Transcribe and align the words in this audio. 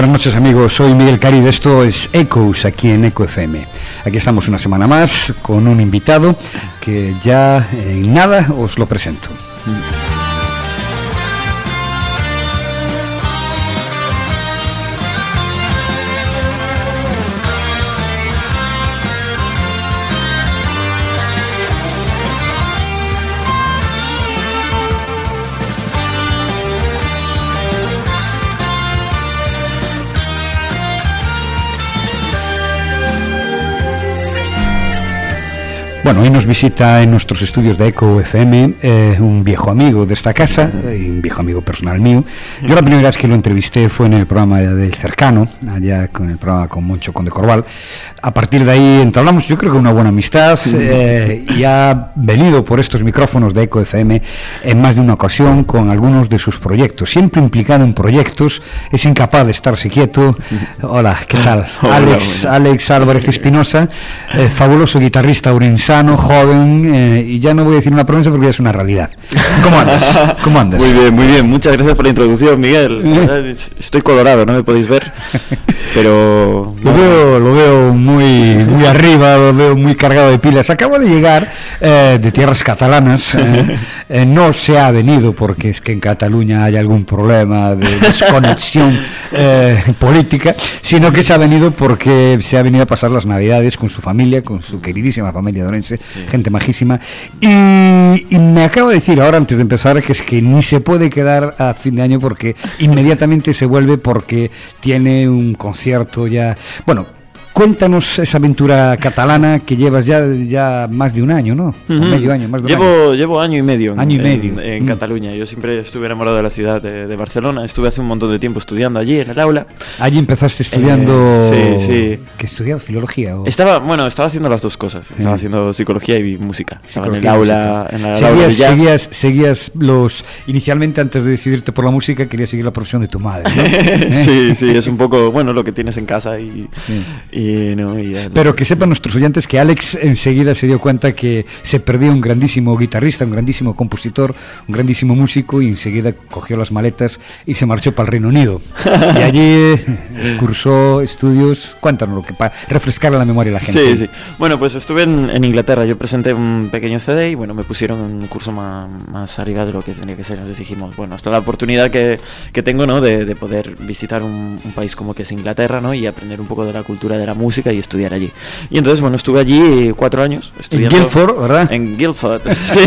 Buenas 0.00 0.14
noches 0.14 0.34
amigos, 0.34 0.72
soy 0.72 0.94
Miguel 0.94 1.18
Cari, 1.18 1.46
esto 1.46 1.84
es 1.84 2.08
Echoes 2.14 2.64
aquí 2.64 2.88
en 2.88 3.04
Eco 3.04 3.24
FM. 3.24 3.66
Aquí 4.02 4.16
estamos 4.16 4.48
una 4.48 4.58
semana 4.58 4.86
más 4.86 5.30
con 5.42 5.68
un 5.68 5.78
invitado 5.78 6.36
que 6.80 7.14
ya 7.22 7.68
en 7.70 8.14
nada 8.14 8.50
os 8.56 8.78
lo 8.78 8.86
presento. 8.86 9.28
Bueno, 36.02 36.22
hoy 36.22 36.30
nos 36.30 36.46
visita 36.46 37.02
en 37.02 37.10
nuestros 37.10 37.42
estudios 37.42 37.76
de 37.76 37.88
Eco 37.88 38.18
FM 38.20 38.72
eh, 38.82 39.16
un 39.20 39.44
viejo 39.44 39.70
amigo 39.70 40.06
de 40.06 40.14
esta 40.14 40.32
casa, 40.32 40.70
y 40.86 41.10
un 41.10 41.20
viejo 41.20 41.40
amigo 41.40 41.60
personal 41.60 42.00
mío. 42.00 42.24
Yo 42.62 42.74
la 42.74 42.80
primera 42.80 43.02
vez 43.02 43.18
que 43.18 43.28
lo 43.28 43.34
entrevisté 43.34 43.86
fue 43.90 44.06
en 44.06 44.14
el 44.14 44.26
programa 44.26 44.60
del 44.60 44.94
Cercano, 44.94 45.46
allá 45.70 46.08
con 46.08 46.30
el 46.30 46.38
programa 46.38 46.68
con 46.68 46.84
Moncho 46.84 47.12
Conde 47.12 47.30
Corval. 47.30 47.66
A 48.22 48.32
partir 48.32 48.64
de 48.64 48.70
ahí 48.70 49.00
entablamos, 49.02 49.46
yo 49.46 49.58
creo 49.58 49.72
que 49.72 49.78
una 49.78 49.92
buena 49.92 50.08
amistad 50.08 50.58
eh, 50.74 51.44
y 51.54 51.64
ha 51.64 52.12
venido 52.14 52.64
por 52.64 52.80
estos 52.80 53.02
micrófonos 53.02 53.52
de 53.52 53.64
Eco 53.64 53.82
FM 53.82 54.22
en 54.62 54.80
más 54.80 54.94
de 54.94 55.02
una 55.02 55.12
ocasión 55.12 55.64
con 55.64 55.90
algunos 55.90 56.30
de 56.30 56.38
sus 56.38 56.58
proyectos. 56.58 57.10
Siempre 57.10 57.42
implicado 57.42 57.84
en 57.84 57.92
proyectos, 57.92 58.62
es 58.90 59.04
incapaz 59.04 59.44
de 59.44 59.52
estarse 59.52 59.90
quieto. 59.90 60.34
Hola, 60.80 61.18
¿qué 61.28 61.36
tal? 61.38 61.68
Hola, 61.82 61.96
Alex. 61.96 62.46
Alex 62.46 62.90
Álvarez 62.90 63.28
Espinosa, 63.28 63.88
eh, 64.32 64.48
fabuloso 64.48 64.98
guitarrista 64.98 65.52
urensano, 65.90 66.16
joven, 66.16 66.94
eh, 66.94 67.24
y 67.26 67.40
ya 67.40 67.52
no 67.52 67.64
voy 67.64 67.72
a 67.72 67.76
decir 67.76 67.92
una 67.92 68.06
promesa 68.06 68.30
porque 68.30 68.46
ya 68.46 68.50
es 68.50 68.60
una 68.60 68.70
realidad. 68.70 69.10
¿Cómo 69.62 69.78
andas? 69.78 70.36
¿Cómo 70.44 70.60
andas? 70.60 70.80
Muy 70.80 70.92
bien, 70.92 71.14
muy 71.14 71.26
bien. 71.26 71.48
Muchas 71.48 71.72
gracias 71.72 71.96
por 71.96 72.04
la 72.04 72.10
introducción, 72.10 72.60
Miguel. 72.60 73.48
Estoy 73.78 74.00
colorado, 74.02 74.46
no 74.46 74.52
me 74.52 74.62
podéis 74.62 74.88
ver. 74.88 75.12
Pero. 75.94 76.76
Lo 76.82 76.94
veo, 76.94 77.38
lo 77.38 77.54
veo 77.54 77.92
muy, 77.92 78.54
muy 78.66 78.86
arriba, 78.86 79.36
lo 79.36 79.54
veo 79.54 79.76
muy 79.76 79.94
cargado 79.94 80.30
de 80.30 80.38
pilas. 80.38 80.70
Acabo 80.70 80.98
de 80.98 81.08
llegar 81.08 81.50
eh, 81.80 82.18
de 82.20 82.32
tierras 82.32 82.62
catalanas. 82.62 83.34
eh, 83.34 83.76
eh, 84.08 84.26
no 84.26 84.52
se 84.52 84.78
ha 84.78 84.90
venido 84.90 85.32
porque 85.32 85.70
es 85.70 85.80
que 85.80 85.92
en 85.92 86.00
Cataluña 86.00 86.64
hay 86.64 86.76
algún 86.76 87.04
problema 87.04 87.74
de 87.74 87.98
desconexión 88.00 88.98
eh, 89.32 89.82
política, 89.98 90.54
sino 90.80 91.12
que 91.12 91.22
se 91.22 91.32
ha 91.32 91.36
venido 91.36 91.70
porque 91.70 92.38
se 92.40 92.58
ha 92.58 92.62
venido 92.62 92.84
a 92.84 92.86
pasar 92.86 93.10
las 93.10 93.26
Navidades 93.26 93.76
con 93.76 93.88
su 93.88 94.00
familia, 94.00 94.42
con 94.42 94.62
su 94.62 94.80
queridísima 94.80 95.32
familia 95.32 95.64
de 95.64 95.70
Gente 96.28 96.50
majísima. 96.50 97.00
Y, 97.40 97.46
y 97.46 98.38
me 98.38 98.64
acabo 98.64 98.88
de 98.88 98.96
decir 98.96 99.20
ahora, 99.20 99.36
antes 99.36 99.58
de 99.58 99.62
empezar, 99.62 100.02
que 100.02 100.12
es 100.12 100.22
que 100.22 100.42
ni 100.42 100.62
se 100.62 100.80
puede 100.80 101.10
quedar 101.10 101.54
a 101.58 101.74
fin 101.74 101.96
de 101.96 102.02
año 102.02 102.20
porque 102.20 102.56
inmediatamente 102.78 103.54
se 103.54 103.66
vuelve 103.66 103.98
porque 103.98 104.50
tiene 104.80 105.28
un 105.28 105.54
concierto 105.54 106.26
ya. 106.26 106.56
Bueno, 106.86 107.19
cuéntanos 107.64 108.18
esa 108.18 108.38
aventura 108.38 108.96
catalana 108.96 109.58
que 109.58 109.76
llevas 109.76 110.06
ya, 110.06 110.24
ya 110.48 110.88
más 110.90 111.12
de 111.12 111.22
un 111.22 111.30
año, 111.30 111.54
¿no? 111.54 111.74
Medio 111.88 112.32
año, 112.32 112.48
más 112.48 112.62
de 112.62 112.64
un 112.64 112.80
llevo, 112.80 112.84
año. 113.10 113.14
llevo 113.14 113.38
año 113.38 113.58
y 113.58 113.62
medio, 113.62 113.92
en- 113.92 114.00
Año 114.00 114.12
y 114.12 114.16
en- 114.16 114.22
medio. 114.22 114.62
en, 114.62 114.84
Mm. 114.84 114.86
Cataluña. 114.86 115.32
Yo 115.32 115.44
siempre 115.44 115.78
estuve 115.78 116.06
enamorado 116.06 116.38
de 116.38 116.42
la 116.42 116.48
ciudad 116.48 116.80
de, 116.80 117.06
de 117.06 117.16
Barcelona. 117.16 117.66
Estuve 117.66 117.88
hace 117.88 118.00
un 118.00 118.06
montón 118.06 118.30
de 118.30 118.38
tiempo 118.38 118.60
estudiando 118.60 118.98
allí 118.98 119.20
en 119.20 119.28
el 119.28 119.38
aula. 119.38 119.66
Allí 119.98 120.18
empezaste 120.18 120.62
estudiando. 120.62 121.12
Eh, 121.52 121.76
sí, 121.78 121.86
sí. 121.86 122.18
¿Que 122.38 122.46
estudiaba 122.46 122.80
filología? 122.80 123.36
O... 123.38 123.44
Estaba, 123.44 123.78
bueno, 123.78 124.06
estaba 124.06 124.28
haciendo 124.28 124.48
las 124.48 124.62
dos 124.62 124.78
cosas. 124.78 125.10
Estaba 125.10 125.34
haciendo 125.34 125.74
psicología 125.74 126.18
y 126.18 126.38
música. 126.38 126.80
Estaba 126.82 127.08
en 127.08 127.16
el 127.16 127.20
Psicología 127.20 127.52
y 127.52 127.58
aula, 127.58 127.88
en 127.90 128.00
el 128.00 128.06
aula 128.06 128.30
de 128.46 128.50
seguías, 128.52 128.56
jazz. 128.56 128.68
seguías, 128.70 129.08
seguías 129.12 129.72
los. 129.78 130.24
Inicialmente, 130.46 131.02
antes 131.02 131.24
de 131.24 131.30
decidirte 131.32 131.72
por 131.72 131.84
la 131.84 131.90
música, 131.90 132.24
querías 132.26 132.48
seguir 132.48 132.64
la 132.64 132.72
profesión 132.72 133.02
de 133.02 133.08
tu 133.08 133.20
madre. 133.20 133.44
¿no? 133.54 133.62
¿Eh? 133.64 134.22
sí, 134.24 134.54
sí, 134.54 134.70
es 134.70 134.86
un 134.86 134.96
poco, 134.96 135.30
bueno, 135.30 135.52
lo 135.52 135.62
que 135.62 135.72
tienes 135.72 135.98
en 135.98 136.06
casa 136.06 136.40
y, 136.40 136.66
Sí. 136.86 137.04
y, 137.32 137.49
no, 137.76 137.94
Pero 138.32 138.54
que 138.54 138.64
sepan 138.64 138.88
nuestros 138.88 139.14
oyentes 139.16 139.46
que 139.46 139.58
Alex 139.58 139.96
enseguida 139.96 140.54
se 140.54 140.66
dio 140.66 140.78
cuenta 140.78 141.12
que 141.12 141.46
se 141.62 141.80
perdió 141.80 142.12
un 142.12 142.20
grandísimo 142.20 142.76
guitarrista, 142.76 143.24
un 143.24 143.30
grandísimo 143.32 143.76
compositor, 143.76 144.34
un 144.66 144.72
grandísimo 144.72 145.14
músico 145.14 145.62
y 145.62 145.68
enseguida 145.68 146.12
cogió 146.12 146.56
las 146.56 146.72
maletas 146.72 147.20
y 147.46 147.54
se 147.54 147.66
marchó 147.66 147.92
para 147.92 148.06
el 148.06 148.12
Reino 148.12 148.28
Unido. 148.28 148.60
Y 149.10 149.22
allí 149.22 149.40
eh, 149.40 150.36
cursó 150.38 151.00
estudios, 151.00 151.76
cuéntanos 151.80 152.16
lo 152.16 152.22
que 152.22 152.32
para 152.32 152.52
refrescar 152.68 153.12
la 153.12 153.24
memoria 153.24 153.50
a 153.50 153.54
la 153.54 153.60
gente. 153.60 153.96
Sí, 153.96 153.96
sí. 153.96 154.10
Bueno, 154.38 154.58
pues 154.58 154.74
estuve 154.74 155.02
en, 155.02 155.30
en 155.30 155.44
Inglaterra. 155.44 155.84
Yo 155.84 155.98
presenté 155.98 156.32
un 156.32 156.68
pequeño 156.70 157.00
CD 157.00 157.30
y 157.30 157.34
bueno, 157.34 157.54
me 157.54 157.64
pusieron 157.64 158.00
un 158.00 158.26
curso 158.28 158.52
más, 158.52 158.88
más 159.08 159.38
arriba 159.38 159.64
de 159.64 159.72
lo 159.72 159.82
que 159.82 159.92
tenía 159.92 160.16
que 160.16 160.24
ser. 160.24 160.38
Nos 160.38 160.56
dijimos, 160.56 160.94
bueno, 160.96 161.16
esta 161.16 161.30
es 161.30 161.32
la 161.32 161.38
oportunidad 161.38 161.90
que, 161.90 162.20
que 162.52 162.62
tengo, 162.62 162.86
¿no? 162.86 163.00
De, 163.00 163.24
de 163.24 163.36
poder 163.36 163.76
visitar 163.80 164.22
un, 164.22 164.60
un 164.62 164.72
país 164.72 164.96
como 164.96 165.14
que 165.14 165.22
es 165.22 165.32
Inglaterra, 165.32 165.80
¿no? 165.80 165.94
Y 165.94 166.06
aprender 166.06 166.40
un 166.40 166.46
poco 166.46 166.64
de 166.64 166.72
la 166.72 166.82
cultura 166.82 167.18
de 167.18 167.26
música 167.34 167.72
y 167.72 167.78
estudiar 167.78 168.14
allí. 168.14 168.30
Y 168.70 168.78
entonces, 168.78 169.00
bueno, 169.00 169.16
estuve 169.16 169.40
allí 169.40 169.92
cuatro 169.96 170.22
años 170.22 170.52
En 170.54 170.60
estudiando. 170.60 170.98
Guildford, 170.98 171.40
¿verdad? 171.40 171.72
En 171.72 171.96
Guildford, 171.96 172.42
sí. 172.64 172.80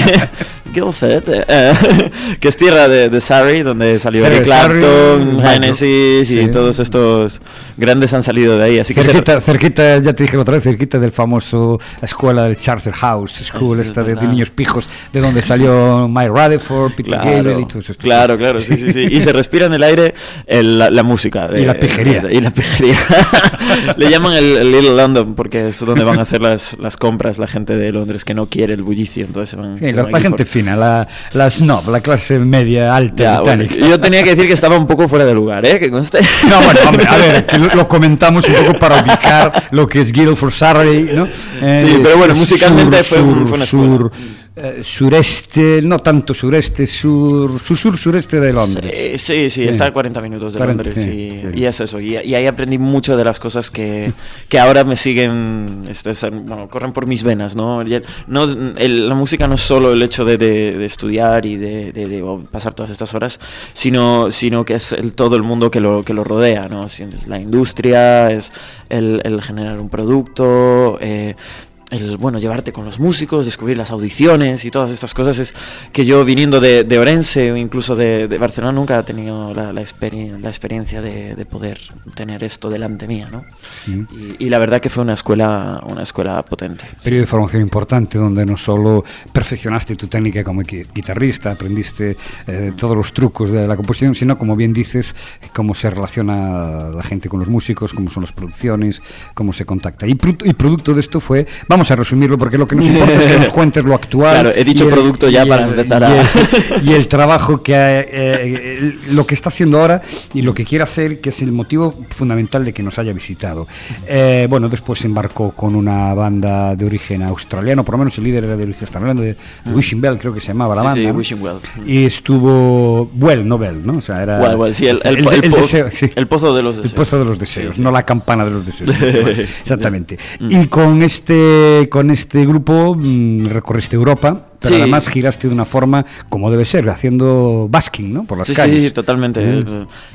Guildford, 0.71 1.23
eh, 1.47 1.73
que 2.39 2.47
es 2.47 2.57
tierra 2.57 2.87
de, 2.87 3.09
de 3.09 3.21
Surrey, 3.21 3.61
donde 3.63 3.99
salió 3.99 4.25
Eric 4.25 4.43
Clapton, 4.45 5.39
Genesis 5.41 6.29
y 6.31 6.41
sí. 6.43 6.47
todos 6.51 6.79
estos 6.79 7.41
grandes 7.77 8.13
han 8.13 8.23
salido 8.23 8.57
de 8.57 8.63
ahí. 8.63 8.79
Así 8.79 8.93
que 8.93 9.03
se- 9.03 9.11
cerquita, 9.11 9.41
cerquita, 9.41 9.97
ya 9.99 10.13
te 10.13 10.23
dije 10.23 10.37
otra 10.37 10.53
vez, 10.55 10.63
cerquita 10.63 10.99
del 10.99 11.11
famoso 11.11 11.79
escuela 12.01 12.43
del 12.45 12.57
Charter 12.57 12.93
House 12.93 13.33
School, 13.43 13.79
Es 13.79 13.87
esta 13.87 14.03
de, 14.03 14.15
de 14.15 14.27
niños 14.27 14.49
pijos, 14.51 14.89
de 15.11 15.19
donde 15.21 15.41
salió 15.41 16.07
Mike 16.09 16.29
Rutherford, 16.29 16.93
Peter 16.93 17.13
Gabriel 17.17 17.59
y 17.61 17.65
todos 17.65 17.89
estos. 17.89 17.97
Claro, 17.97 18.37
claro, 18.37 18.59
sí, 18.59 18.77
sí, 18.77 18.91
sí. 18.93 19.07
Y 19.11 19.21
se 19.21 19.33
respira 19.33 19.65
en 19.65 19.73
el 19.73 19.83
aire 19.83 20.13
el- 20.47 20.79
la, 20.79 20.89
la 20.89 21.03
música. 21.03 21.47
de- 21.47 21.61
Y 21.63 21.65
la 21.65 21.73
pijería. 21.75 22.23
y 22.31 22.39
la 22.41 22.51
pijería. 22.51 22.97
Le 23.97 24.09
llaman 24.09 24.33
el, 24.33 24.57
el 24.57 24.71
Little 24.71 24.95
London 24.95 25.35
porque 25.35 25.67
es 25.67 25.79
donde 25.85 26.03
van 26.03 26.19
a 26.19 26.23
hacer 26.23 26.41
las, 26.41 26.77
las 26.79 26.97
compras 26.97 27.37
la 27.37 27.47
gente 27.47 27.75
de 27.77 27.91
Londres 27.91 28.25
que 28.25 28.33
no 28.33 28.47
quiere 28.47 28.73
el 28.73 28.81
bullicio. 28.83 29.25
Entonces 29.25 29.57
van, 29.59 29.77
Sí, 29.79 29.85
se 29.85 29.93
la, 29.93 30.03
van 30.03 30.11
la 30.11 30.19
gente 30.19 30.45
fina, 30.53 30.75
la, 30.75 31.07
la 31.33 31.49
snob, 31.49 31.89
la 31.89 31.99
clase 32.01 32.37
media 32.39 32.95
alta 32.95 33.23
Ya, 33.23 33.39
bueno, 33.41 33.63
británica. 33.63 33.87
yo 33.87 33.99
tenía 33.99 34.23
que 34.23 34.29
decir 34.31 34.47
que 34.47 34.53
estaba 34.53 34.77
un 34.77 34.87
poco 34.87 35.07
fuera 35.07 35.25
de 35.25 35.33
lugar, 35.33 35.65
¿eh? 35.65 35.79
Que 35.79 35.89
conste. 35.89 36.19
No, 36.49 36.61
bueno, 36.61 36.79
hombre, 36.87 37.05
a 37.07 37.17
ver, 37.17 37.45
lo, 37.59 37.67
lo 37.75 37.87
comentamos 37.87 38.47
un 38.47 38.53
poco 38.55 38.79
para 38.79 39.01
ubicar 39.01 39.51
lo 39.71 39.87
que 39.87 40.01
es 40.01 40.11
Guildford 40.11 40.51
Surrey, 40.51 41.09
¿no? 41.13 41.27
Eh, 41.61 41.85
Sí, 41.87 41.99
pero 42.03 42.17
bueno, 42.17 42.35
musicalmente 42.35 43.03
fue 43.03 43.21
un- 43.21 43.47
fue 43.47 43.55
una 43.55 43.63
escuela. 43.65 43.97
sur, 43.97 44.11
eh, 44.55 44.81
sureste, 44.83 45.81
no 45.81 45.97
tanto 45.99 46.33
sureste, 46.35 46.85
sur, 46.85 47.59
sur, 47.59 47.75
sur 47.75 47.97
sureste 47.97 48.39
de 48.39 48.53
Londres. 48.53 48.91
Sí, 48.93 49.17
sí, 49.17 49.49
sí, 49.49 49.63
está 49.67 49.87
a 49.87 49.93
40 49.93 50.21
minutos 50.21 50.53
de 50.53 50.59
40, 50.59 50.83
Londres 50.83 51.07
y, 51.07 51.59
y 51.59 51.65
es 51.65 51.79
eso. 51.81 51.99
Y, 51.99 52.17
y 52.17 52.35
ahí 52.35 52.45
aprendí 52.45 52.77
mucho 52.77 53.17
de 53.17 53.23
las 53.23 53.39
cosas 53.39 53.71
que, 53.71 54.11
que 54.49 54.59
ahora 54.59 54.83
me 54.83 54.95
siguen, 54.95 55.83
este, 55.89 56.11
bueno, 56.29 56.69
corren 56.69 56.93
por 56.93 57.07
mis 57.07 57.23
venas, 57.23 57.55
¿no? 57.55 57.83
No 58.27 58.43
el- 58.77 59.09
la 59.09 59.15
música 59.15 59.47
no 59.47 59.55
es 59.55 59.61
solo 59.61 59.91
el 59.93 60.01
hecho 60.03 60.23
de, 60.23 60.37
de- 60.37 60.77
de 60.77 60.85
estudiar 60.85 61.45
y 61.47 61.57
de, 61.57 61.91
de- 61.91 62.23
pasar 62.51 62.73
todas 62.75 62.91
estas 62.91 63.13
horas, 63.15 63.39
sino, 63.73 64.29
sino 64.29 64.65
que 64.65 64.75
es 64.75 64.91
el, 64.91 65.13
todo 65.13 65.35
el 65.35 65.41
mundo 65.43 65.71
que 65.71 65.79
lo, 65.79 66.03
que 66.03 66.13
lo 66.13 66.23
rodea, 66.23 66.67
¿no? 66.69 66.85
Es 66.85 67.27
la 67.27 67.39
industria, 67.39 68.29
es 68.31 68.51
el, 68.89 69.19
el 69.23 69.41
generar 69.41 69.79
un 69.79 69.89
producto, 69.89 70.97
eh, 71.01 71.35
el 71.93 72.17
bueno 72.17 72.39
llevarte 72.39 72.73
con 72.73 72.85
los 72.85 72.99
músicos, 72.99 73.45
descubrir 73.45 73.77
las 73.77 73.91
audiciones 73.91 74.65
y 74.65 74.71
todas 74.71 74.91
estas 74.91 75.13
cosas 75.13 75.39
es 75.39 75.53
que 75.91 76.05
yo 76.05 76.25
viniendo 76.25 76.59
de, 76.59 76.83
de 76.83 76.99
Orense 76.99 77.51
o 77.51 77.57
incluso 77.57 77.95
de, 77.95 78.27
de 78.27 78.37
Barcelona 78.37 78.73
nunca 78.73 78.99
he 78.99 79.03
tenido 79.03 79.53
la, 79.53 79.71
la, 79.71 79.81
experien- 79.81 80.39
la 80.41 80.49
experiencia 80.49 81.01
de, 81.01 81.35
de 81.35 81.45
poder 81.45 81.79
tener 82.15 82.43
esto 82.43 82.69
delante 82.69 83.07
mía, 83.07 83.29
¿no? 83.31 83.45
Mm. 83.87 84.05
Y, 84.39 84.45
y 84.45 84.49
la 84.49 84.59
verdad 84.59 84.81
que 84.81 84.89
fue 84.89 85.03
una 85.03 85.13
escuela 85.13 85.81
una 85.85 86.03
escuela 86.03 86.43
potente. 86.43 86.83
Periodo 87.03 87.21
de 87.21 87.27
formación 87.27 87.61
importante 87.61 88.17
donde 88.17 88.45
no 88.45 88.57
solo 88.57 89.03
perfeccionaste 89.31 89.95
tu 89.95 90.07
técnica 90.07 90.43
como 90.43 90.61
gui- 90.63 90.87
guitarrista, 90.93 91.51
aprendiste 91.51 92.17
eh, 92.47 92.73
todos 92.75 92.97
los 92.97 93.13
trucos 93.13 93.51
de 93.51 93.67
la 93.67 93.75
composición, 93.75 94.15
sino 94.15 94.37
como 94.37 94.55
bien 94.55 94.73
dices, 94.73 95.15
cómo 95.53 95.73
se 95.73 95.89
relaciona 95.89 96.89
la 96.89 97.03
gente 97.03 97.29
con 97.29 97.39
los 97.39 97.49
músicos, 97.49 97.93
cómo 97.93 98.09
son 98.09 98.23
las 98.23 98.31
producciones, 98.31 99.01
cómo 99.33 99.53
se 99.53 99.65
contacta. 99.65 100.07
Y, 100.07 100.11
y 100.11 100.53
producto 100.53 100.93
de 100.93 100.99
esto 100.99 101.19
fue, 101.19 101.45
vamos 101.67 101.82
vamos 101.83 101.91
a 101.91 101.95
resumirlo 101.97 102.37
porque 102.37 102.57
lo 102.57 102.65
que 102.65 102.77
nos 102.77 102.85
importa 102.85 103.13
es 103.13 103.25
que 103.25 103.39
nos 103.39 103.49
cuentes 103.49 103.83
lo 103.83 103.93
actual. 103.93 104.23
Claro, 104.33 104.51
he 104.55 104.63
dicho 104.63 104.89
producto 104.89 105.29
ya 105.29 105.45
para 105.45 105.65
empezar 105.65 106.03
a... 106.03 106.23
Y 106.81 106.93
el, 106.93 107.07
trabajo 107.09 107.61
que... 107.61 107.73
Eh, 107.75 108.97
lo 109.09 109.27
que 109.27 109.35
está 109.35 109.49
haciendo 109.49 109.79
ahora 109.79 110.01
y 110.33 110.41
lo 110.41 110.53
que 110.53 110.63
quiere 110.63 110.83
hacer, 110.83 111.19
que 111.19 111.29
es 111.29 111.41
el 111.41 111.51
motivo 111.51 111.93
fundamental 112.09 112.63
de 112.63 112.73
que 112.73 112.81
nos 112.81 112.97
haya 112.99 113.11
visitado. 113.11 113.67
Eh, 114.07 114.47
bueno, 114.49 114.69
después 114.69 115.03
embarcó 115.03 115.51
con 115.51 115.75
una 115.75 116.13
banda 116.13 116.75
de 116.75 116.85
origen 116.85 117.21
australiano, 117.23 117.83
por 117.83 117.93
lo 117.93 117.99
menos 117.99 118.17
el 118.17 118.23
líder 118.23 118.45
era 118.45 118.55
de 118.55 118.63
origen 118.63 118.83
australiano, 118.83 119.21
de, 119.21 119.35
mm. 119.65 119.75
Wishing 119.75 120.01
Bell 120.01 120.17
creo 120.17 120.33
que 120.33 120.39
se 120.39 120.47
llamaba 120.47 120.73
la 120.75 120.83
banda. 120.83 121.01
Sí, 121.01 121.11
Wishing 121.11 121.41
Well. 121.41 121.57
Y 121.85 122.05
estuvo... 122.05 123.11
Well, 123.19 123.47
no 123.47 123.57
Bell, 123.57 123.85
¿no? 123.85 123.97
O 123.97 124.01
sea, 124.01 124.23
era... 124.23 124.39
Well, 124.39 124.55
well, 124.55 124.73
sí, 124.75 124.87
el, 124.87 125.01
el, 125.03 125.17
el, 125.17 126.27
pozo 126.27 126.55
de 126.55 126.63
los 126.63 126.77
deseos. 126.77 126.91
El 126.91 126.95
pozo 126.95 127.19
de 127.19 127.25
los 127.25 127.37
deseos, 127.37 127.77
no 127.77 127.91
la 127.91 128.03
campana 128.03 128.45
de 128.45 128.51
los 128.51 128.65
deseos. 128.65 128.89
Exactamente. 128.89 130.17
Mm. 130.39 130.61
Y 130.61 130.67
con 130.67 131.03
este, 131.03 131.72
con 131.89 132.11
este 132.11 132.45
grupo 132.45 132.95
mm, 132.95 133.47
recorriste 133.47 133.95
Europa 133.95 134.47
pero 134.63 134.77
además 134.77 135.07
giraste 135.09 135.47
de 135.47 135.53
una 135.53 135.65
forma 135.65 136.05
como 136.29 136.49
debe 136.49 136.65
ser, 136.65 136.89
haciendo 136.89 137.67
basking, 137.69 138.13
¿no? 138.13 138.23
Por 138.23 138.37
las 138.37 138.49
calles. 138.51 138.83
Sí, 138.83 138.91
totalmente. 138.91 139.63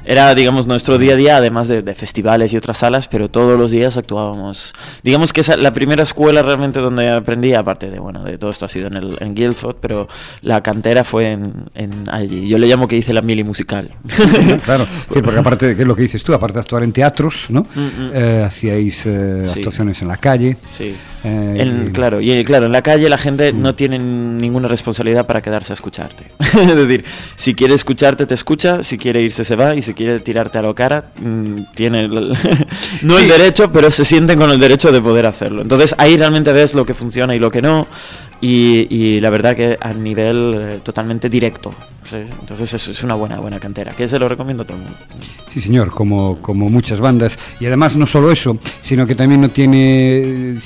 Era, 0.04 0.34
digamos, 0.34 0.66
nuestro 0.66 0.98
día 0.98 1.12
a 1.12 1.16
día, 1.16 1.36
además 1.36 1.68
de, 1.68 1.82
festivales 1.94 2.52
y 2.52 2.56
otras 2.56 2.78
salas, 2.78 3.08
pero 3.08 3.30
todos 3.30 3.58
los 3.58 3.70
días 3.70 3.96
actuábamos. 3.96 4.72
Digamos 5.02 5.32
que 5.32 5.40
esa, 5.40 5.56
la 5.56 5.72
primera 5.72 6.02
escuela 6.02 6.42
realmente 6.42 6.80
donde 6.80 7.10
aprendí, 7.10 7.54
aparte 7.54 7.90
de, 7.90 7.98
bueno, 7.98 8.24
de 8.24 8.38
todo 8.38 8.50
esto 8.50 8.64
ha 8.64 8.68
sido 8.68 8.86
en, 8.86 8.94
el, 8.94 9.16
en 9.20 9.34
Guildford, 9.34 9.76
pero 9.80 10.08
la 10.42 10.62
cantera 10.62 11.04
fue 11.04 11.32
en, 11.32 11.70
allí. 12.10 12.48
Yo 12.48 12.58
le 12.58 12.66
llamo 12.66 12.88
que 12.88 12.96
hice 12.96 13.12
la 13.12 13.22
mili 13.22 13.44
musical. 13.44 13.90
claro, 14.64 14.86
porque 15.08 15.38
aparte 15.38 15.66
de 15.66 15.76
que 15.76 15.82
es 15.82 15.88
lo 15.88 15.96
que 15.96 16.02
dices 16.02 16.22
tú, 16.22 16.32
aparte 16.32 16.54
de 16.54 16.60
actuar 16.60 16.82
en 16.82 16.92
teatros, 16.92 17.46
¿no? 17.50 17.66
Mm, 17.74 17.80
mm. 17.80 18.10
Eh, 18.14 18.44
hacíais 18.46 19.02
eh, 19.04 19.46
actuaciones 19.48 20.00
en 20.00 20.08
la 20.08 20.16
calle. 20.16 20.56
Sí. 20.68 20.94
Eh, 21.24 21.90
claro, 21.92 22.20
y 22.20 22.44
claro, 22.44 22.66
en 22.66 22.72
la 22.72 22.82
calle 22.82 23.08
la 23.08 23.18
gente 23.18 23.52
no 23.52 23.74
tiene 23.74 23.98
ninguna 23.98 24.68
responsabilidad 24.68 25.26
para 25.26 25.42
quedarse 25.42 25.72
a 25.72 25.74
escucharte. 25.74 26.26
es 26.38 26.76
decir, 26.76 27.04
si 27.34 27.54
quiere 27.54 27.74
escucharte, 27.74 28.26
te 28.26 28.34
escucha, 28.34 28.82
si 28.82 28.98
quiere 28.98 29.22
irse, 29.22 29.44
se 29.44 29.56
va, 29.56 29.74
y 29.74 29.82
si 29.82 29.94
quiere 29.94 30.20
tirarte 30.20 30.58
a 30.58 30.62
la 30.62 30.74
cara, 30.74 31.10
mm, 31.20 31.72
tiene 31.74 32.08
no 33.02 33.18
el 33.18 33.28
derecho, 33.28 33.72
pero 33.72 33.90
se 33.90 34.04
sienten 34.04 34.38
con 34.38 34.50
el 34.50 34.60
derecho 34.60 34.92
de 34.92 35.00
poder 35.00 35.26
hacerlo. 35.26 35.62
Entonces 35.62 35.94
ahí 35.98 36.16
realmente 36.16 36.52
ves 36.52 36.74
lo 36.74 36.86
que 36.86 36.94
funciona 36.94 37.34
y 37.34 37.38
lo 37.38 37.50
que 37.50 37.62
no, 37.62 37.88
y, 38.40 39.20
la 39.20 39.30
verdad 39.30 39.56
que 39.56 39.78
a 39.80 39.92
nivel 39.92 40.54
eh, 40.56 40.80
totalmente 40.82 41.28
directo. 41.28 41.72
Entonces 42.16 42.72
eso 42.72 42.90
es 42.90 43.02
una 43.02 43.14
buena, 43.14 43.38
buena 43.38 43.58
cantera, 43.58 43.92
que 43.92 44.08
se 44.08 44.18
lo 44.18 44.28
recomiendo 44.28 44.62
a 44.62 44.66
todo 44.66 44.78
el 44.78 44.84
mundo. 44.84 44.98
Sí, 45.48 45.60
señor, 45.60 45.90
como, 45.90 46.38
como 46.40 46.70
muchas 46.70 47.00
bandas. 47.00 47.38
Y 47.60 47.66
además 47.66 47.96
no 47.96 48.06
solo 48.06 48.30
eso, 48.30 48.58
sino 48.80 49.06
que 49.06 49.14
también 49.14 49.40
no 49.40 49.50
tiene 49.50 50.20
eh, 50.22 50.58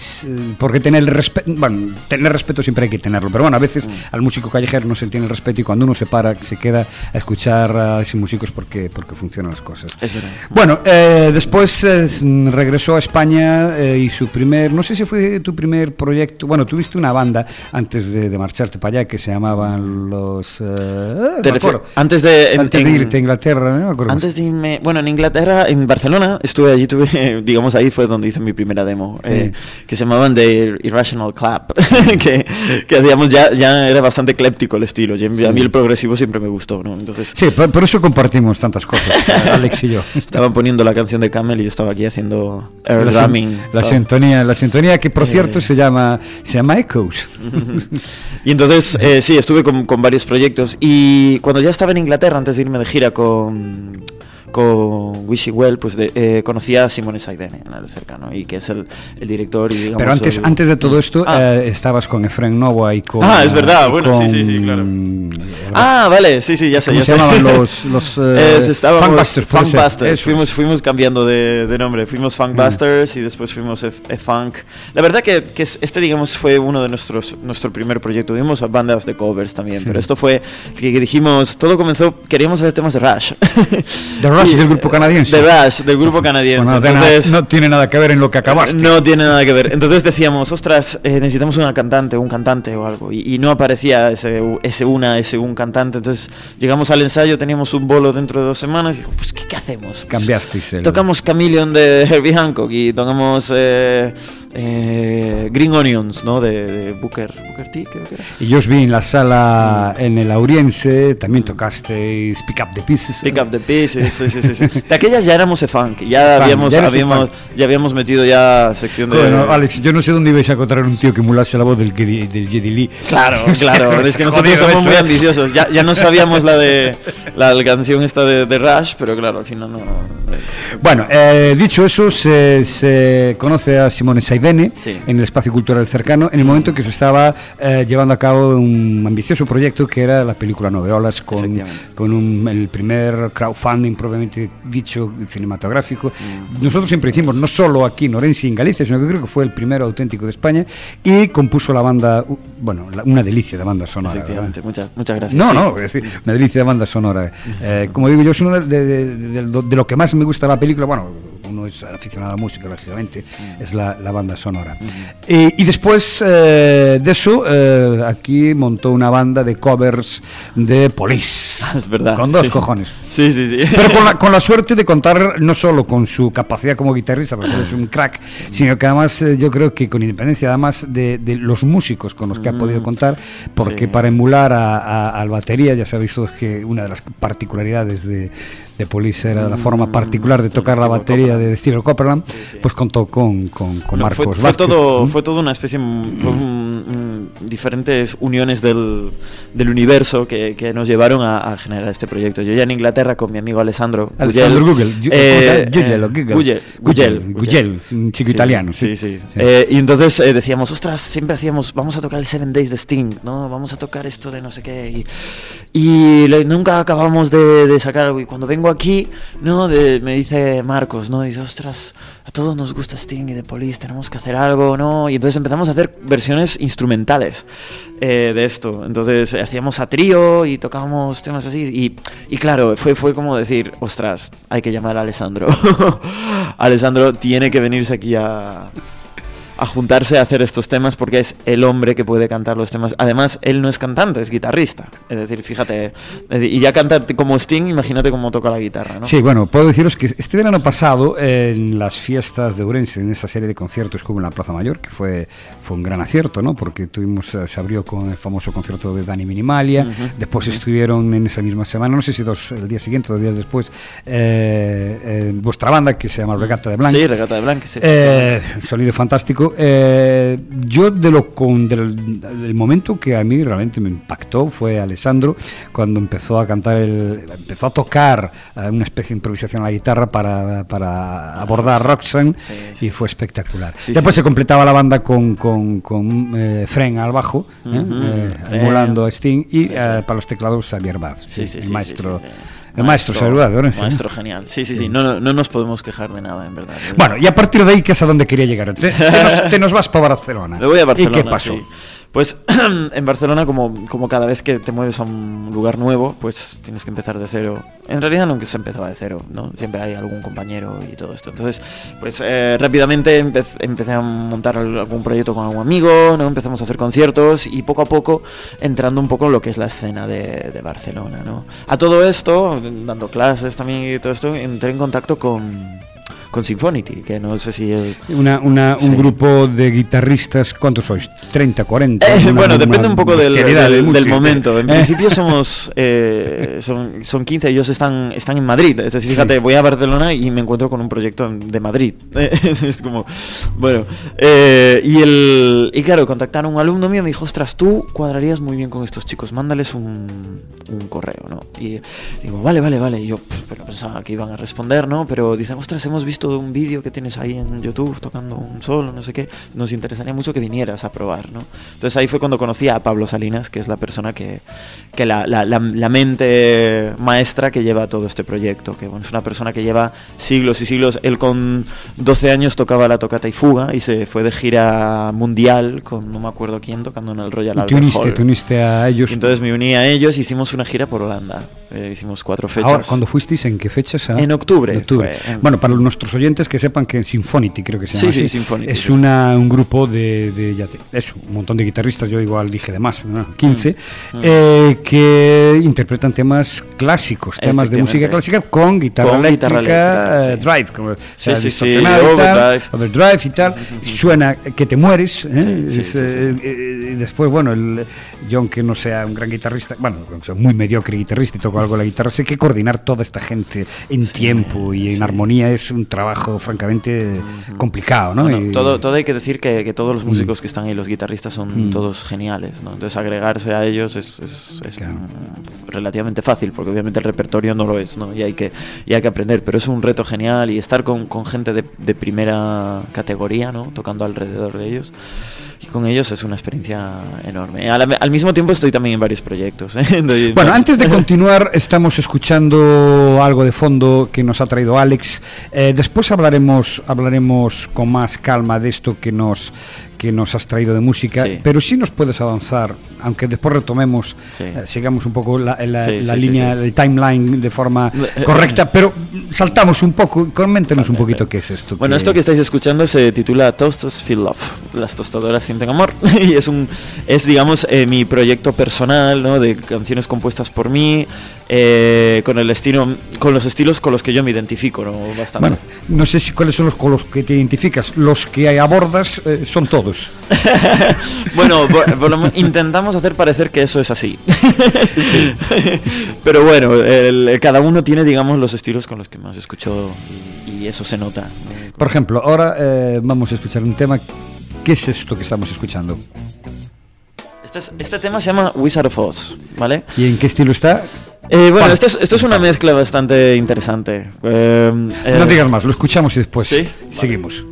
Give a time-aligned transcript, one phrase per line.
[0.59, 1.53] por qué tener respeto.
[1.57, 3.91] Bueno, tener respeto siempre hay que tenerlo, pero bueno, a veces mm.
[4.13, 6.87] al músico callejero no se tiene el respeto y cuando uno se para, se queda
[7.13, 9.97] a escuchar a esos músicos porque, porque funcionan las cosas.
[10.01, 10.31] Es verdad.
[10.51, 12.09] Bueno, eh, después eh,
[12.51, 16.99] regresó a España y su primer, no sé si fue tu primer proyecto, bueno, tuviste
[16.99, 20.61] una banda antes de, marcharte para allá que se llamaban los...
[21.95, 23.95] antes de, antes de irte a Inglaterra, ¿no?
[23.95, 28.07] Me antes de irme bueno, en Inglaterra, en Barcelona, estuve allí, tuve, digamos, ahí fue
[28.07, 29.53] donde hice mi primera demo, eh,
[29.87, 31.73] que se llamaban The Irrational Clap,
[32.19, 32.47] que,
[32.87, 36.41] que digamos, ya, ya era bastante ecléptico el estilo, y a mí el progresivo siempre
[36.41, 36.95] me gustó, ¿no?
[36.95, 40.03] Entonces, sí, por, eso compartimos tantas cosas, Alex y yo.
[40.15, 43.29] Estaban poniendo la canción de Camel y yo estaba aquí haciendo air la,
[43.73, 45.63] La sintonía, la sintonía que, por cierto, eh.
[45.63, 47.29] se llama, se llama Echoes.
[48.45, 50.77] y entonces, eh, sí, estuve con, con varios proyectos.
[50.81, 54.05] Y cuando ya estaba en Inglaterra, antes de irme de gira con
[54.53, 58.57] con Wishy Well, pues de, eh, conocía a Simone Saibene, en el cercano, y que
[58.57, 58.87] es el,
[59.21, 59.73] el director.
[59.73, 61.55] Y, Pero antes, antes de todo esto, ah.
[61.55, 63.25] eh, estabas con Efren Nova y con.
[63.25, 64.85] Ah, es verdad, bueno, sí, sí, sí, claro.
[65.75, 66.93] Ah, vale, sí, sí, ya sé.
[66.93, 67.85] ¿Cómo se llamaban los.
[67.87, 69.47] los eh, Funkbusters.
[69.47, 70.23] Funkbusters.
[70.23, 72.07] Fuimos, fuimos cambiando de, de nombre.
[72.07, 73.19] Fuimos Funkbusters mm.
[73.19, 74.57] y después fuimos E-Funk.
[74.95, 78.33] La verdad que, que, este, digamos, fue uno de nuestros nuestro primer proyecto.
[78.33, 80.43] Tuvimos bandas de covers también, pero esto fue
[80.79, 83.33] que, dijimos, todo comenzó, queríamos hacer temas de Rush.
[84.21, 85.41] De Rush del grupo canadiense.
[85.41, 87.31] De Rush, del grupo canadiense.
[87.31, 88.75] no tiene nada que ver en lo que acabaste.
[88.75, 89.73] No tiene nada que ver.
[89.73, 93.13] Entonces decíamos, ostras, eh, necesitamos una cantante, un cantante o algo.
[93.13, 95.99] Y, no aparecía ese, ese, una, ese un cantante.
[95.99, 98.97] Entonces llegamos al ensayo, teníamos un bolo dentro de dos semanas.
[98.97, 100.05] Y pues, ¿qué, qué hacemos?
[100.07, 100.83] Cambiasteis.
[100.83, 103.53] Tocamos Chameleon de Herbie Hancock y tocamos.
[103.55, 104.13] Eh,
[104.55, 106.41] eh, Green Onions, ¿no?
[106.41, 108.25] De, Booker, Booker T, creo que era.
[108.39, 112.83] Y yo os vi en la sala en el Auriense, también tocasteis Pick Up the
[112.83, 113.17] Pieces.
[113.23, 116.87] Pick Up the Pieces, sí, sí, sí, De aquellas ya éramos funk, ya habíamos, ya
[116.87, 119.19] habíamos, ya habíamos metido ya sección de...
[119.19, 121.79] Bueno, Alex, yo no sé dónde ibais a encontrar un tío que emulase la voz
[121.79, 122.91] del, del Jedi Lee.
[123.09, 124.99] Claro, claro, es que nosotros somos muy ¿eh?
[124.99, 126.97] ambiciosos, ya, ya no sabíamos la de
[127.37, 129.81] la, canción esta de, de, Rush, pero claro, al final no...
[130.81, 134.73] Bueno, eh, dicho eso, se, se conoce a Simone Said en
[135.07, 138.57] el espacio cultural cercano, en el momento en que se estaba eh, llevando a cabo
[138.57, 141.61] un ambicioso proyecto que era la película Noveolas, con,
[141.95, 146.09] con el primer crowdfunding propiamente dicho cinematográfico.
[146.09, 146.65] Mm.
[146.65, 149.27] Nosotros siempre hicimos, no solo aquí en Orense y en Galicia, sino que creo que
[149.27, 150.65] fue el primero auténtico de España
[151.03, 152.25] y compuso la banda,
[152.61, 154.17] bueno, una delicia de banda sonora.
[154.17, 155.39] Efectivamente, muchas, muchas gracias.
[155.39, 157.33] No, no, es decir, una delicia de banda sonora.
[157.61, 160.61] Eh, como digo, yo es uno de, de, lo que más me gusta de la
[160.61, 161.11] película, bueno,
[161.53, 163.63] uno es aficionado a la música, lógicamente, mm.
[163.63, 164.77] es la, la banda sonora.
[165.29, 170.23] y, después eh, de eso, eh, aquí montó una banda de covers
[170.55, 171.63] de Police.
[171.75, 172.17] Es verdad.
[172.17, 172.89] Con dos cojones.
[173.09, 173.65] Sí, sí, sí.
[173.75, 177.37] Pero con la, con la, suerte de contar no solo con su capacidad como guitarrista,
[177.37, 181.19] porque es un crack, sino que además eh, yo creo que con independencia además de,
[181.19, 183.17] de los músicos con los que ha podido contar,
[183.55, 188.31] porque para emular a, al batería, ya sabéis todos que una de las particularidades de,
[188.79, 192.25] de Police era la forma particular de tocar la batería de Steve Copperland,
[192.61, 199.11] pues contó con, con, Marcos fue, todo, fue todo una especie, mm, diferentes uniones del,
[199.55, 202.43] del universo que, que, nos llevaron a, generar este proyecto.
[202.43, 205.71] Yo ya en Inglaterra con mi amigo Alessandro, Alessandro Google, eh,
[206.81, 208.73] Gugel, un chico italiano.
[208.73, 209.19] Sí, sí.
[209.37, 212.77] Eh, y entonces eh, decíamos, ostras, siempre hacíamos, vamos a tocar el Seven Days de
[212.77, 213.49] Sting, ¿no?
[213.49, 215.05] Vamos a tocar esto de no sé qué.
[215.73, 218.21] Y, nunca acabamos de, de, sacar algo.
[218.21, 219.09] Y cuando vengo aquí,
[219.41, 219.69] ¿no?
[219.69, 221.23] me dice Marcos, ¿no?
[221.23, 225.09] Dice, ostras, a todos nos gusta Sting y The Police, tenemos que hacer algo, ¿no?
[225.09, 227.47] Y entonces empezamos a hacer versiones instrumentales
[228.01, 228.85] eh, de esto.
[228.85, 231.63] Entonces hacíamos a trío y tocábamos temas así.
[231.63, 235.47] Y, y claro, fue, fue como decir, ostras, hay que llamar a Alessandro.
[236.59, 238.71] Alessandro tiene que venirse aquí a,
[239.63, 242.97] a juntarse a hacer estos temas porque es el hombre que puede cantar los temas.
[242.99, 244.89] Además, él no es cantante, es guitarrista.
[245.09, 245.93] Es decir, fíjate,
[246.33, 248.99] y ya cantar como Sting, imagínate cómo toca la guitarra.
[248.99, 249.07] ¿no?
[249.07, 253.29] Sí, bueno, puedo deciros que este verano pasado, en las fiestas de Urense, en esa
[253.29, 255.29] serie de conciertos hubo en la Plaza Mayor, que fue,
[255.63, 256.55] fue un gran acierto, ¿no?
[256.55, 259.87] Porque tuvimos, eh, se abrió con el famoso concierto de Dani Minimalia,
[260.19, 263.23] después estuvieron en esa misma semana, no sé si dos, el día siguiente o dos
[263.23, 263.71] días después,
[264.07, 266.93] eh, vuestra banda que se llama Regata de Blanc.
[266.93, 267.63] Sí, Regata de Blanc.
[267.65, 273.81] Sí, eh, sonido fantástico eh, yo de lo con del, momento que a mí realmente
[273.81, 275.37] me impactó fue Alessandro
[275.73, 279.71] cuando empezó a cantar el, empezó a tocar eh, una especie de improvisación a la
[279.73, 282.35] guitarra para, para abordar Roxanne
[282.81, 283.75] y fue espectacular.
[283.87, 289.47] Después se completaba la banda con, con, con eh, Fren al bajo, emulando a Sting
[289.51, 292.21] y para los teclados Xavier Baz, el maestro
[292.77, 293.75] el maestro, saludador.
[293.77, 294.45] Maestro genial.
[294.47, 294.89] Sí, sí, sí.
[294.89, 296.75] No, no, no, nos podemos quejar de nada, en verdad.
[296.97, 298.75] Bueno, y a partir de ahí, ¿qué es a dónde quería llegar?
[298.75, 298.93] Te,
[299.51, 300.59] te, nos, vas para Barcelona.
[300.59, 301.19] Me voy a Barcelona.
[301.19, 301.55] ¿Y qué pasó?
[302.13, 302.37] Pues
[302.93, 306.85] en Barcelona, como, como cada vez que te mueves a un lugar nuevo, pues tienes
[306.85, 307.65] que empezar de cero.
[307.89, 309.51] En realidad nunca se empezaba de cero, ¿no?
[309.57, 311.31] Siempre hay algún compañero y todo esto.
[311.31, 311.63] Entonces,
[312.01, 316.27] pues eh, rápidamente empecé a montar algún proyecto con algún amigo, ¿no?
[316.27, 318.23] Empezamos a hacer conciertos y poco a poco
[318.61, 321.47] entrando un poco en lo que es la escena de, de Barcelona, ¿no?
[321.67, 325.81] A todo esto, dando clases también y todo esto, entré en contacto con
[326.33, 327.73] con Symphonity, que no sé si...
[328.09, 331.09] Una, una, un grupo de guitarristas, ¿cuántos sois?
[331.31, 332.07] ¿30, 40?
[332.07, 334.59] Eh, bueno, depende un poco del, del, momento.
[334.59, 338.81] En principio somos eh, son, son 15, ellos están, están en Madrid.
[338.81, 341.95] Es decir, fíjate, voy a Barcelona y me encuentro con un proyecto de Madrid.
[342.15, 343.05] es como,
[343.59, 343.85] bueno.
[344.17, 347.87] Eh, y, el, y claro, contactaron a un alumno mío y me dijo, ostras, tú
[347.93, 351.43] cuadrarías muy bien con estos chicos, mándales un, un correo, ¿no?
[351.61, 351.79] Y
[352.23, 353.01] digo, vale, vale, vale.
[353.01, 353.21] Y yo,
[353.51, 355.07] pero pensaba que iban a responder, ¿no?
[355.07, 358.63] Pero dicen, ostras, hemos visto todo un vídeo que tienes ahí en YouTube tocando un
[358.63, 361.43] solo, no sé qué, nos interesaría mucho que vinieras a probar, ¿no?
[361.75, 364.41] Entonces ahí fue cuando conocí a Pablo Salinas, que es la persona que,
[364.95, 369.23] que la, la, la, mente maestra que lleva todo este proyecto, que bueno, es una
[369.23, 373.75] persona que lleva siglos y siglos, él con 12 años tocaba la tocata y fuga
[373.75, 377.59] y se fue de gira mundial con no me acuerdo quién tocando en el Royal
[377.59, 378.15] Albert Hall.
[378.15, 379.11] Te uniste a ellos.
[379.11, 381.43] entonces me uní a ellos y hicimos una gira por Holanda.
[381.75, 382.71] Eh, hicimos cuatro fechas.
[382.71, 383.45] Ahora, ¿cuándo fuisteis?
[383.47, 384.11] ¿En qué fechas?
[384.11, 384.85] En octubre.
[385.41, 388.39] Bueno, para nuestros oyentes que sepan que Symphonity, creo que se llama sí, así, sí,
[388.39, 392.21] Symphonity, es una, un grupo de, de ya te, eso, un montón de guitarristas, yo
[392.21, 393.03] igual dije de más,
[393.37, 393.71] 15,
[394.13, 394.21] mm, mm.
[394.23, 400.37] eh, que interpretan temas clásicos, temas de música clásica con guitarra con eléctrica, guitarra eléctrica
[400.37, 400.61] sí.
[400.61, 402.63] drive, como sí, sí, sí, overdrive.
[402.73, 405.65] overdrive y tal, suena que te mueres, ¿eh?
[405.69, 406.37] es, eh,
[406.93, 407.87] y después, bueno, el,
[408.29, 411.77] yo aunque no sea un gran guitarrista, bueno, soy muy mediocre guitarrista y toco algo
[411.77, 415.87] la guitarra, sé que coordinar toda esta gente en tiempo y en armonía es un
[415.87, 417.21] trabajo francamente
[417.57, 418.53] complicado, ¿no?
[418.53, 421.35] todo, todo hay que decir que, que todos los músicos que están ahí, los guitarristas,
[421.35, 422.73] son todos geniales, ¿no?
[422.73, 424.79] Entonces agregarse a ellos es, es, es
[425.67, 428.15] relativamente fácil, porque obviamente el repertorio no lo es, ¿no?
[428.15, 428.53] Y hay que,
[428.87, 431.65] y hay que aprender, pero es un reto genial y estar con, con gente de,
[431.79, 433.71] de primera categoría, ¿no?
[433.75, 434.93] Tocando alrededor de ellos
[435.63, 437.71] y con ellos es una experiencia enorme.
[437.71, 439.77] Al, mismo tiempo estoy también en varios proyectos.
[439.77, 440.33] ¿eh?
[440.35, 445.23] Bueno, antes de continuar, estamos escuchando algo de fondo que nos ha traído Alex.
[445.53, 449.53] Eh, después hablaremos, hablaremos con más calma de esto que nos,
[450.03, 454.65] que nos has traído de música, pero sí nos puedes avanzar, aunque después retomemos, eh,
[454.67, 455.57] sigamos un poco la,
[456.17, 458.93] línea, el timeline de forma eh, correcta, pero
[459.31, 461.77] saltamos un poco, coméntenos un poquito qué es esto.
[461.77, 466.33] Bueno, esto que estáis escuchando se titula Toasters Feel Love, las tostadoras sienten amor, y
[466.33, 466.67] es un,
[467.07, 469.39] es digamos eh, mi proyecto personal, ¿no?
[469.39, 471.07] De canciones compuestas por mí,
[471.55, 474.93] eh, con el estilo, con los estilos con los que yo me identifico, ¿no?
[475.19, 475.39] Bastante.
[475.41, 477.95] Bueno, no sé si cuáles son los con los que te identificas.
[477.95, 480.11] Los que abordas eh, son todos.
[481.35, 484.19] bueno, por- por lo men- intentamos hacer parecer que eso es así.
[486.25, 489.91] Pero bueno, el- cada uno tiene, digamos, los estilos con los que más escucho
[490.47, 491.21] y, y eso se nota.
[491.23, 491.73] ¿no?
[491.77, 493.99] Por ejemplo, ahora eh, vamos a escuchar un tema.
[494.65, 495.99] ¿Qué es esto que estamos escuchando?
[497.55, 499.85] Este, es- este tema se llama Wizard of Oz, ¿vale?
[499.99, 500.85] ¿Y en qué estilo está?
[501.29, 504.11] Eh, bueno, esto es, esto es una mezcla bastante interesante.
[504.23, 504.73] Eh,
[505.05, 506.67] eh, No digas más, lo escuchamos y después ¿Sí?
[506.93, 507.45] seguimos.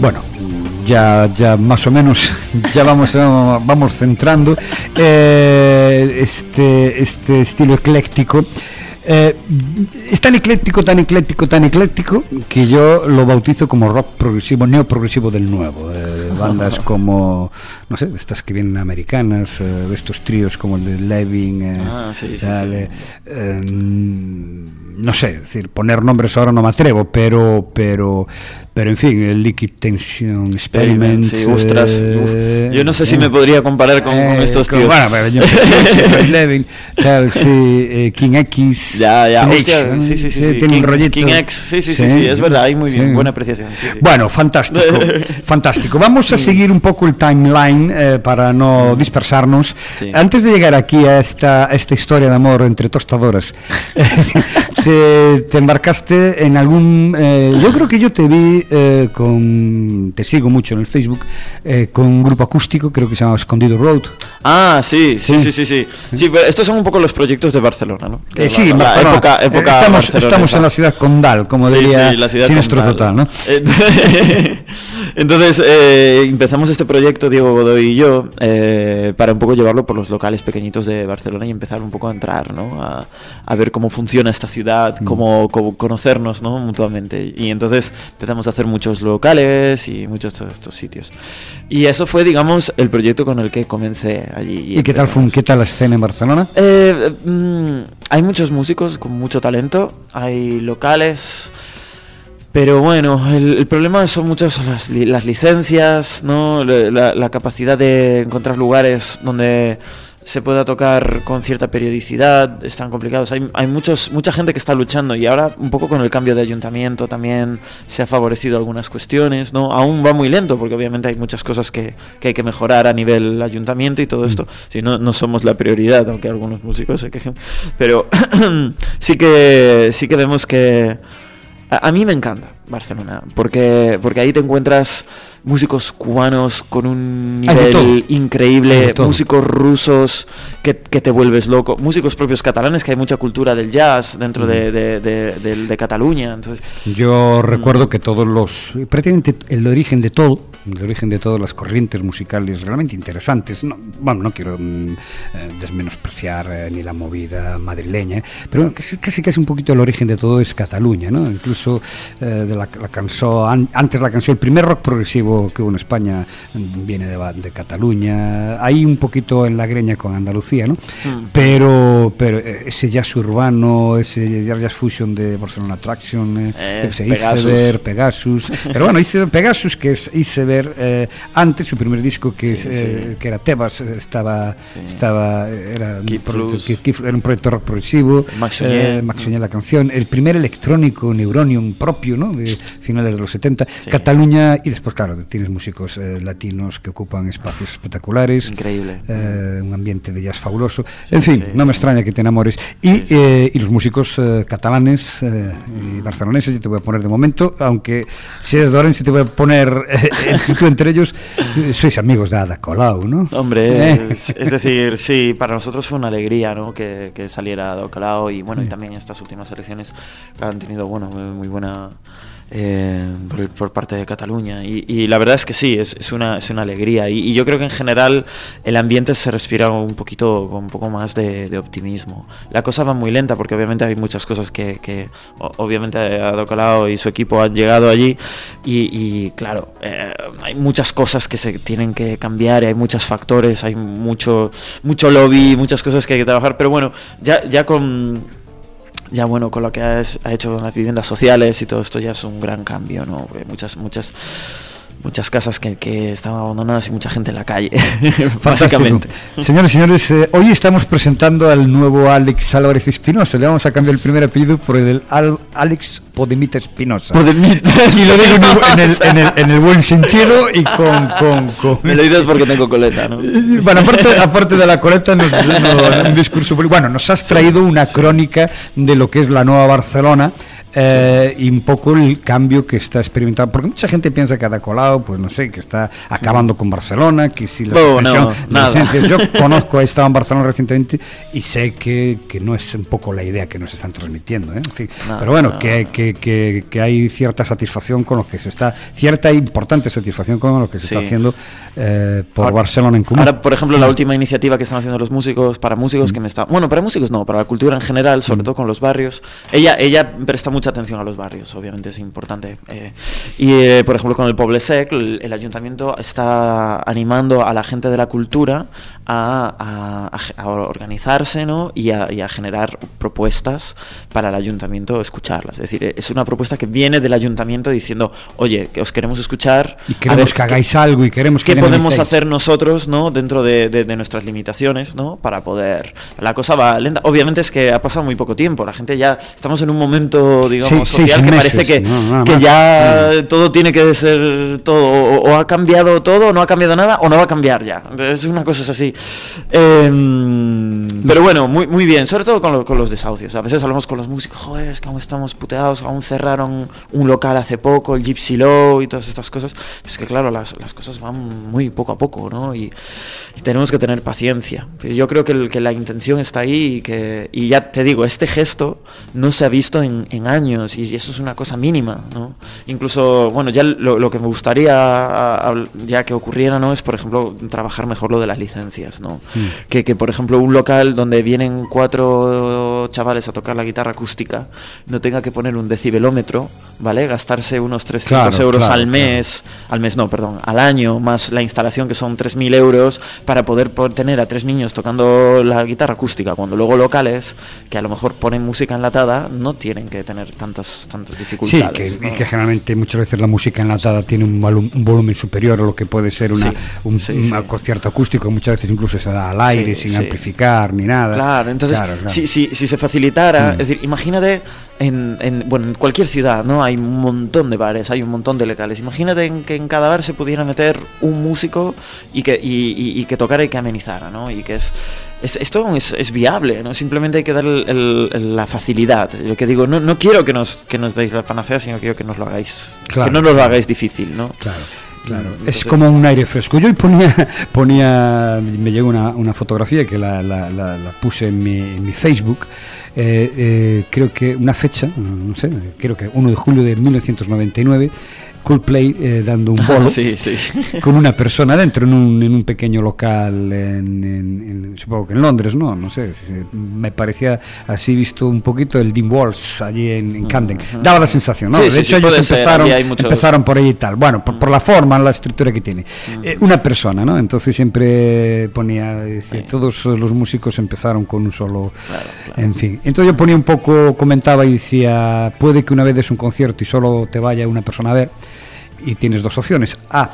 [0.00, 0.20] Bueno,
[0.86, 2.32] ya, ya más o menos
[2.74, 4.56] ya vamos, a- vamos centrando
[4.96, 8.44] eh, este, este estilo ecléctico.
[9.02, 9.34] Eh,
[10.10, 15.30] es tan ecléctico, tan ecléctico, tan ecléctico que yo lo bautizo como rock progresivo, neoprogresivo
[15.30, 15.90] del nuevo.
[15.92, 17.50] Eh, bandas como,
[17.88, 22.10] no sé, estas que vienen americanas, eh, estos tríos como el de Levin, eh, Ah,
[22.12, 22.88] sí, sí, eh,
[23.26, 28.28] eh, no sé, es decir, poner nombres ahora no me atrevo, pero, pero,
[28.80, 31.22] pero en fin, el Liquid Tension Experiment.
[31.22, 32.70] Sí, ostras, eh.
[32.72, 34.88] Yo no sé si me podría comparar con, con eh, estos con- tíos.
[34.88, 35.42] Bueno, pero yo
[36.12, 36.64] Ray Levin,
[36.96, 38.94] tal, sí, eh, King X.
[38.98, 40.00] Ya, ya, King hostia, X, ¿no?
[40.02, 42.74] sí, sí, sí, sí, tiene un King- X, sí, sí, sí, sí, es verdad, ahí
[42.74, 43.68] muy bien, buena apreciación.
[44.00, 44.80] Bueno, fantástico,
[45.44, 45.98] fantástico.
[45.98, 49.76] Vamos a seguir un poco el timeline eh, para no dispersarnos.
[50.14, 53.54] Antes de llegar aquí a esta, a esta historia de amor entre tostadoras,
[54.84, 57.14] te, te embarcaste en algún...
[57.18, 60.12] eh, yo creo que yo te vi eh, con...
[60.14, 61.20] Te sigo mucho en el Facebook,
[61.64, 64.02] eh, con un grupo acústico, creo que se llama Escondido Road.
[64.44, 65.52] Ah, sí, sí, Sí.
[65.52, 65.86] sí, sí, sí.
[66.16, 68.20] Sí, pero estos son un poco los proyectos de Barcelona, ¿no?
[68.36, 72.16] Eh, sí, la, época, época estamos, estamos en la ciudad condal, como Sí, diría sí,
[72.16, 72.82] la ciudad Sinestro.
[72.82, 73.28] Total, ¿no?
[75.16, 75.62] Entonces
[76.26, 78.28] empezamos este proyecto, Diego Godoy y yo,
[79.16, 82.10] para un poco llevarlo por los locales pequeñitos de Barcelona y empezar un poco a
[82.10, 82.82] entrar, ¿no?
[82.82, 83.06] A,
[83.44, 85.04] a ver cómo funciona esta ciudad, Mm.
[85.04, 86.58] cómo, cómo conocernos, ¿no?
[86.58, 87.32] Mutuamente.
[87.36, 91.10] Y entonces empezamos a hacer muchos locales y muchos de estos sitios.
[91.68, 94.78] Y eso fue, digamos, el proyecto con el que comencé allí.
[94.78, 96.46] ¿Y qué tal, fue, qué tal la escena en Barcelona?
[96.54, 97.78] Eh, mm,
[98.10, 101.50] hay muchos músicos con mucho talento, hay locales,
[102.52, 106.64] pero bueno, el, el problema son muchas las, las licencias, ¿no?
[106.64, 109.78] La- la capacidad de encontrar lugares donde
[110.30, 113.32] se pueda tocar con cierta periodicidad, están complicados.
[113.32, 116.36] Hay, hay muchos, mucha gente que está luchando y ahora un poco con el cambio
[116.36, 119.72] de ayuntamiento también se ha favorecido algunas cuestiones, ¿no?
[119.72, 122.92] Aún va muy lento porque obviamente hay muchas cosas que, que hay que mejorar a
[122.92, 124.46] nivel ayuntamiento y todo esto.
[124.68, 127.34] Si no, no somos la prioridad, aunque algunos músicos se quejen.
[127.76, 128.06] Pero
[129.00, 130.96] sí que sí que vemos que
[131.70, 135.04] a, a mí me encanta Barcelona, porque, porque ahí te encuentras
[135.44, 140.26] músicos cubanos con un nivel increíble, músicos rusos
[140.62, 144.46] que, que te vuelves loco, músicos propios catalanes, que hay mucha cultura del jazz dentro
[144.46, 146.34] de, de- de- de- Cataluña.
[146.34, 146.62] Entonces,
[146.94, 151.54] Yo recuerdo que todos los, prácticamente el origen de todo, el origen de todas las
[151.54, 154.96] corrientes musicales realmente interesantes, no, bueno, no quiero mm, eh,
[155.58, 160.06] desmenospreciar eh, ni la movida madrileña, eh, pero casi, casi casi un poquito el origen
[160.08, 161.22] de todo es Cataluña, ¿no?
[161.22, 161.80] Incluso
[162.20, 165.76] eh, de la, la canción, antes la canción, el primer rock progresivo que hubo en
[165.76, 170.74] España viene de, de Cataluña, hay un poquito en la greña con Andalucía, ¿no?
[170.74, 171.26] Mm.
[171.32, 176.92] Pero, pero eh, ese jazz urbano, ese jazz, fusion de Barcelona Attraction, eh, Eh, qué
[176.92, 177.40] sé, Pegasus.
[177.40, 178.52] Iceberg, Pegasus.
[178.72, 182.82] Pero bueno, Iceberg, Pegasus, que es Iceberg, eh, antes su primer disco, que, Sí, es,
[182.82, 183.16] eh, sí.
[183.18, 188.24] que era Tebas, eh, estaba, estaba era, un proyecto, era un proyecto rock progresivo.
[188.38, 189.90] Max eh, Max Soñé, la canción.
[189.92, 192.32] El primer electrónico Neuronium propio, ¿no?
[192.32, 193.66] De finales de los 70.
[193.80, 193.90] Sí.
[193.90, 198.48] Cataluña, y después, claro, tienes músicos eh, latinos que ocupan espacios espectaculares.
[198.48, 199.00] Increíble.
[199.08, 200.84] eh, un ambiente de jazz fabuloso.
[201.02, 202.58] Sí, en fin, sí, no me extraña que te enamores.
[202.82, 206.82] Y, Sí, eh, y los músicos eh, catalanes eh, y barceloneses, yo te voy a
[206.82, 208.06] poner de momento, aunque
[208.40, 209.68] si eres de Orense te voy a poner
[210.26, 211.14] el entre ellos,
[211.72, 213.28] sois amigos de Ada Colau, ¿no?
[213.32, 216.72] Hombre, es, es decir, sí, para nosotros fue una alegría ¿no?
[216.74, 219.94] que, que saliera Docalao y bueno, y también estas últimas elecciones
[220.36, 221.90] que han tenido bueno, muy buena
[222.52, 224.64] eh, por, por parte de Cataluña.
[224.64, 227.08] Y, la verdad es que sí, es, una, es una alegría.
[227.08, 228.26] Y, yo creo que en general
[228.64, 232.26] el ambiente se respira un poquito con un poco más de, optimismo.
[232.50, 236.88] La cosa va muy lenta porque obviamente hay muchas cosas que, que obviamente a Docalao
[236.88, 238.16] y su equipo han llegado allí
[238.64, 243.76] y, claro, eh, hay muchas cosas que se tienen que cambiar, hay muchos factores, hay
[243.76, 244.50] mucho,
[244.82, 248.39] mucho lobby, muchas cosas que hay que trabajar, pero bueno, ya, ya con
[249.10, 252.12] ya bueno, con lo que ha, hecho con las viviendas sociales y todo esto ya
[252.12, 253.28] es un gran cambio, ¿no?
[253.46, 254.12] Muchas, muchas,
[255.02, 257.70] muchas casas que, que estaban abandonadas y mucha gente en la calle,
[258.44, 259.08] básicamente.
[259.42, 263.38] Señores y señores, eh, hoy estamos presentando al nuevo Alex Álvarez Espinosa.
[263.38, 267.14] Le vamos a cambiar el primer apellido por el Al- Alex Podemita Espinosa.
[267.14, 267.70] Podemita.
[267.96, 268.36] Y lo digo
[268.74, 271.08] en el, en el- en el- en el buen sentido y con...
[271.18, 273.18] con, con- Me lo dices porque tengo coleta, ¿no?
[273.62, 276.54] Bueno, aparte, aparte de la coleta, nos, nos- un discurso.
[276.56, 280.30] Bueno, nos has traído una crónica de lo que es la nueva Barcelona.
[280.74, 284.60] Eh, y un poco el cambio que está experimentando, porque mucha gente piensa que Ada
[284.60, 289.06] Colau, pues no sé, que está acabando con Barcelona, que si la No, suspensión no,
[289.08, 291.00] yo conozco, he estado en Barcelona recientemente
[291.32, 294.58] y sé que, que no es un poco la idea que nos están transmitiendo, ¿eh?
[294.58, 295.60] En fin, Nada, pero bueno, nada.
[295.60, 300.38] que, que, que, hay cierta satisfacción con lo que se está, cierta e importante satisfacción
[300.38, 300.94] con lo que se Sí.
[300.94, 301.34] está haciendo
[301.76, 303.20] eh, por Ahora- Barcelona en común.
[303.20, 306.26] Ahora, por ejemplo, la última iniciativa que están haciendo los músicos, para músicos que me
[306.26, 306.44] está...
[306.44, 309.22] Bueno, para músicos no, para la cultura en general, sobre todo con los barrios.
[309.52, 312.58] Ella, ella presta mucha mucha atención a los barrios, obviamente es importante.
[312.68, 312.92] Eh,
[313.38, 317.64] y, eh, por ejemplo, con el Poble Sec, el, el, ayuntamiento está animando a la
[317.64, 318.66] gente de la cultura
[319.12, 321.72] a, a, a organizarse ¿no?
[321.74, 323.74] y, y, a, generar propuestas
[324.12, 325.56] para el ayuntamiento escucharlas.
[325.56, 329.78] Es decir, es una propuesta que viene del ayuntamiento diciendo, oye, que os queremos escuchar.
[329.88, 331.56] Y queremos que hagáis algo y queremos que...
[331.56, 333.10] ¿Qué podemos hacer nosotros ¿no?
[333.10, 335.16] dentro de, de, de, nuestras limitaciones ¿no?
[335.16, 335.92] para poder...
[336.20, 337.00] La cosa va lenta.
[337.02, 338.64] Obviamente es que ha pasado muy poco tiempo.
[338.64, 339.18] La gente ya...
[339.34, 343.24] Estamos en un momento, digamos, sí, social que meses, parece que, no, que ya no.
[343.24, 344.80] todo tiene que ser todo.
[344.80, 347.64] O, o, ha cambiado todo, o no ha cambiado nada, o no va a cambiar
[347.64, 347.82] ya.
[347.90, 348.94] Entonces, una cosa es así.
[349.50, 349.90] Eh,
[351.06, 352.06] pero bueno, muy, muy bien.
[352.06, 353.34] Sobre todo con, lo, con, los desahucios.
[353.34, 357.08] A veces hablamos con los músicos, joder, es que aún estamos puteados, aún cerraron un
[357.08, 359.54] local hace poco, el Gypsy Low y todas estas cosas.
[359.84, 362.54] Es que claro, las, las cosas van muy poco a poco, ¿no?
[362.54, 362.72] Y,
[363.36, 364.68] y tenemos que tener paciencia.
[364.82, 368.04] Yo creo que, el, que, la intención está ahí y que, y ya te digo,
[368.04, 368.82] este gesto
[369.14, 372.34] no se ha visto en, en años y eso es una cosa mínima, ¿no?
[372.66, 375.52] Incluso, bueno, ya lo, lo que me gustaría
[375.86, 376.72] ya que ocurriera, ¿no?
[376.72, 379.20] Es, por ejemplo, trabajar mejor lo de las licencias, ¿no?
[379.34, 379.68] Mm.
[379.68, 384.48] Que, que, por ejemplo, un local donde vienen cuatro chavales a tocar la guitarra acústica
[384.86, 387.06] no tenga que poner un decibelómetro, ¿vale?
[387.06, 389.66] Gastarse unos 300 claro, euros claro, al mes, claro.
[389.74, 393.70] al mes no, perdón, al año, más la instalación que son 3.000 euros para poder
[393.94, 397.36] tener a tres niños tocando la guitarra acústica, cuando luego locales
[397.68, 401.92] que a lo mejor ponen música enlatada no tienen que tener tantas, tantas dificultades.
[401.92, 402.14] Sí, que, ¿no?
[402.14, 405.74] y que generalmente muchas veces la música enlatada tiene un, un volumen superior a lo
[405.74, 409.30] que puede ser una, sí, un, sí, un concierto acústico, muchas veces incluso se da
[409.30, 411.14] al aire sin amplificar ni nada.
[411.14, 412.08] Claro, entonces claro, claro.
[412.10, 413.52] Si, si, si, se facilitara, mm.
[413.52, 414.42] es decir, imagínate
[414.80, 416.64] en, en, bueno, en cualquier ciudad, ¿no?
[416.64, 418.78] Hay un montón de bares, hay un montón de locales.
[418.80, 421.74] Imagínate en que en cada bar se pudiera meter un músico
[422.14, 424.30] y que, y, y, y que tocara y que amenizara, ¿no?
[424.30, 424.72] Y que es,
[425.22, 426.72] es esto es, es, viable, ¿no?
[426.72, 429.10] Simplemente hay que dar el, el, la facilidad.
[429.22, 431.94] Yo que digo, no, no quiero que nos, que nos deis la panacea, sino quiero
[431.94, 434.30] que nos lo hagáis, claro, que no nos lo hagáis difícil, ¿no?
[434.38, 434.60] Claro.
[435.04, 436.58] Claro, Entonces, es como un aire fresco.
[436.58, 441.28] Yo hoy ponía, ponía me llegó una, una fotografía que la, la, la, la puse
[441.28, 442.46] en mi, en mi Facebook
[442.96, 447.90] eh, eh, creo que una fecha, no sé, creo que 1 de julio de 1999,
[448.42, 450.36] Coldplay eh, dando un bolo sí, sí.
[450.80, 455.22] con una persona dentro en un, en un pequeño local en, en, supongo que en
[455.22, 456.12] Londres no no sé
[456.52, 460.58] me parecía así visto un poquito el Dean Walls allí en, Camden.
[460.82, 461.58] Daba la sensación ¿no?
[461.58, 463.04] Sí, de sí, hecho sí, ellos empezaron, ser, muchos...
[463.04, 463.96] empezaron por ahí y tal.
[463.96, 465.84] Bueno por, por, la forma la estructura que tiene.
[466.22, 467.18] Eh, una persona ¿no?
[467.18, 472.42] entonces siempre ponía decía, todos los músicos empezaron con un solo claro, claro.
[472.42, 472.80] en fin.
[472.84, 476.64] Entonces yo ponía un poco comentaba y decía puede que una vez des un concierto
[476.64, 478.10] y solo te vaya una persona a ver
[478.84, 479.78] y tienes dos opciones.
[479.90, 480.10] A,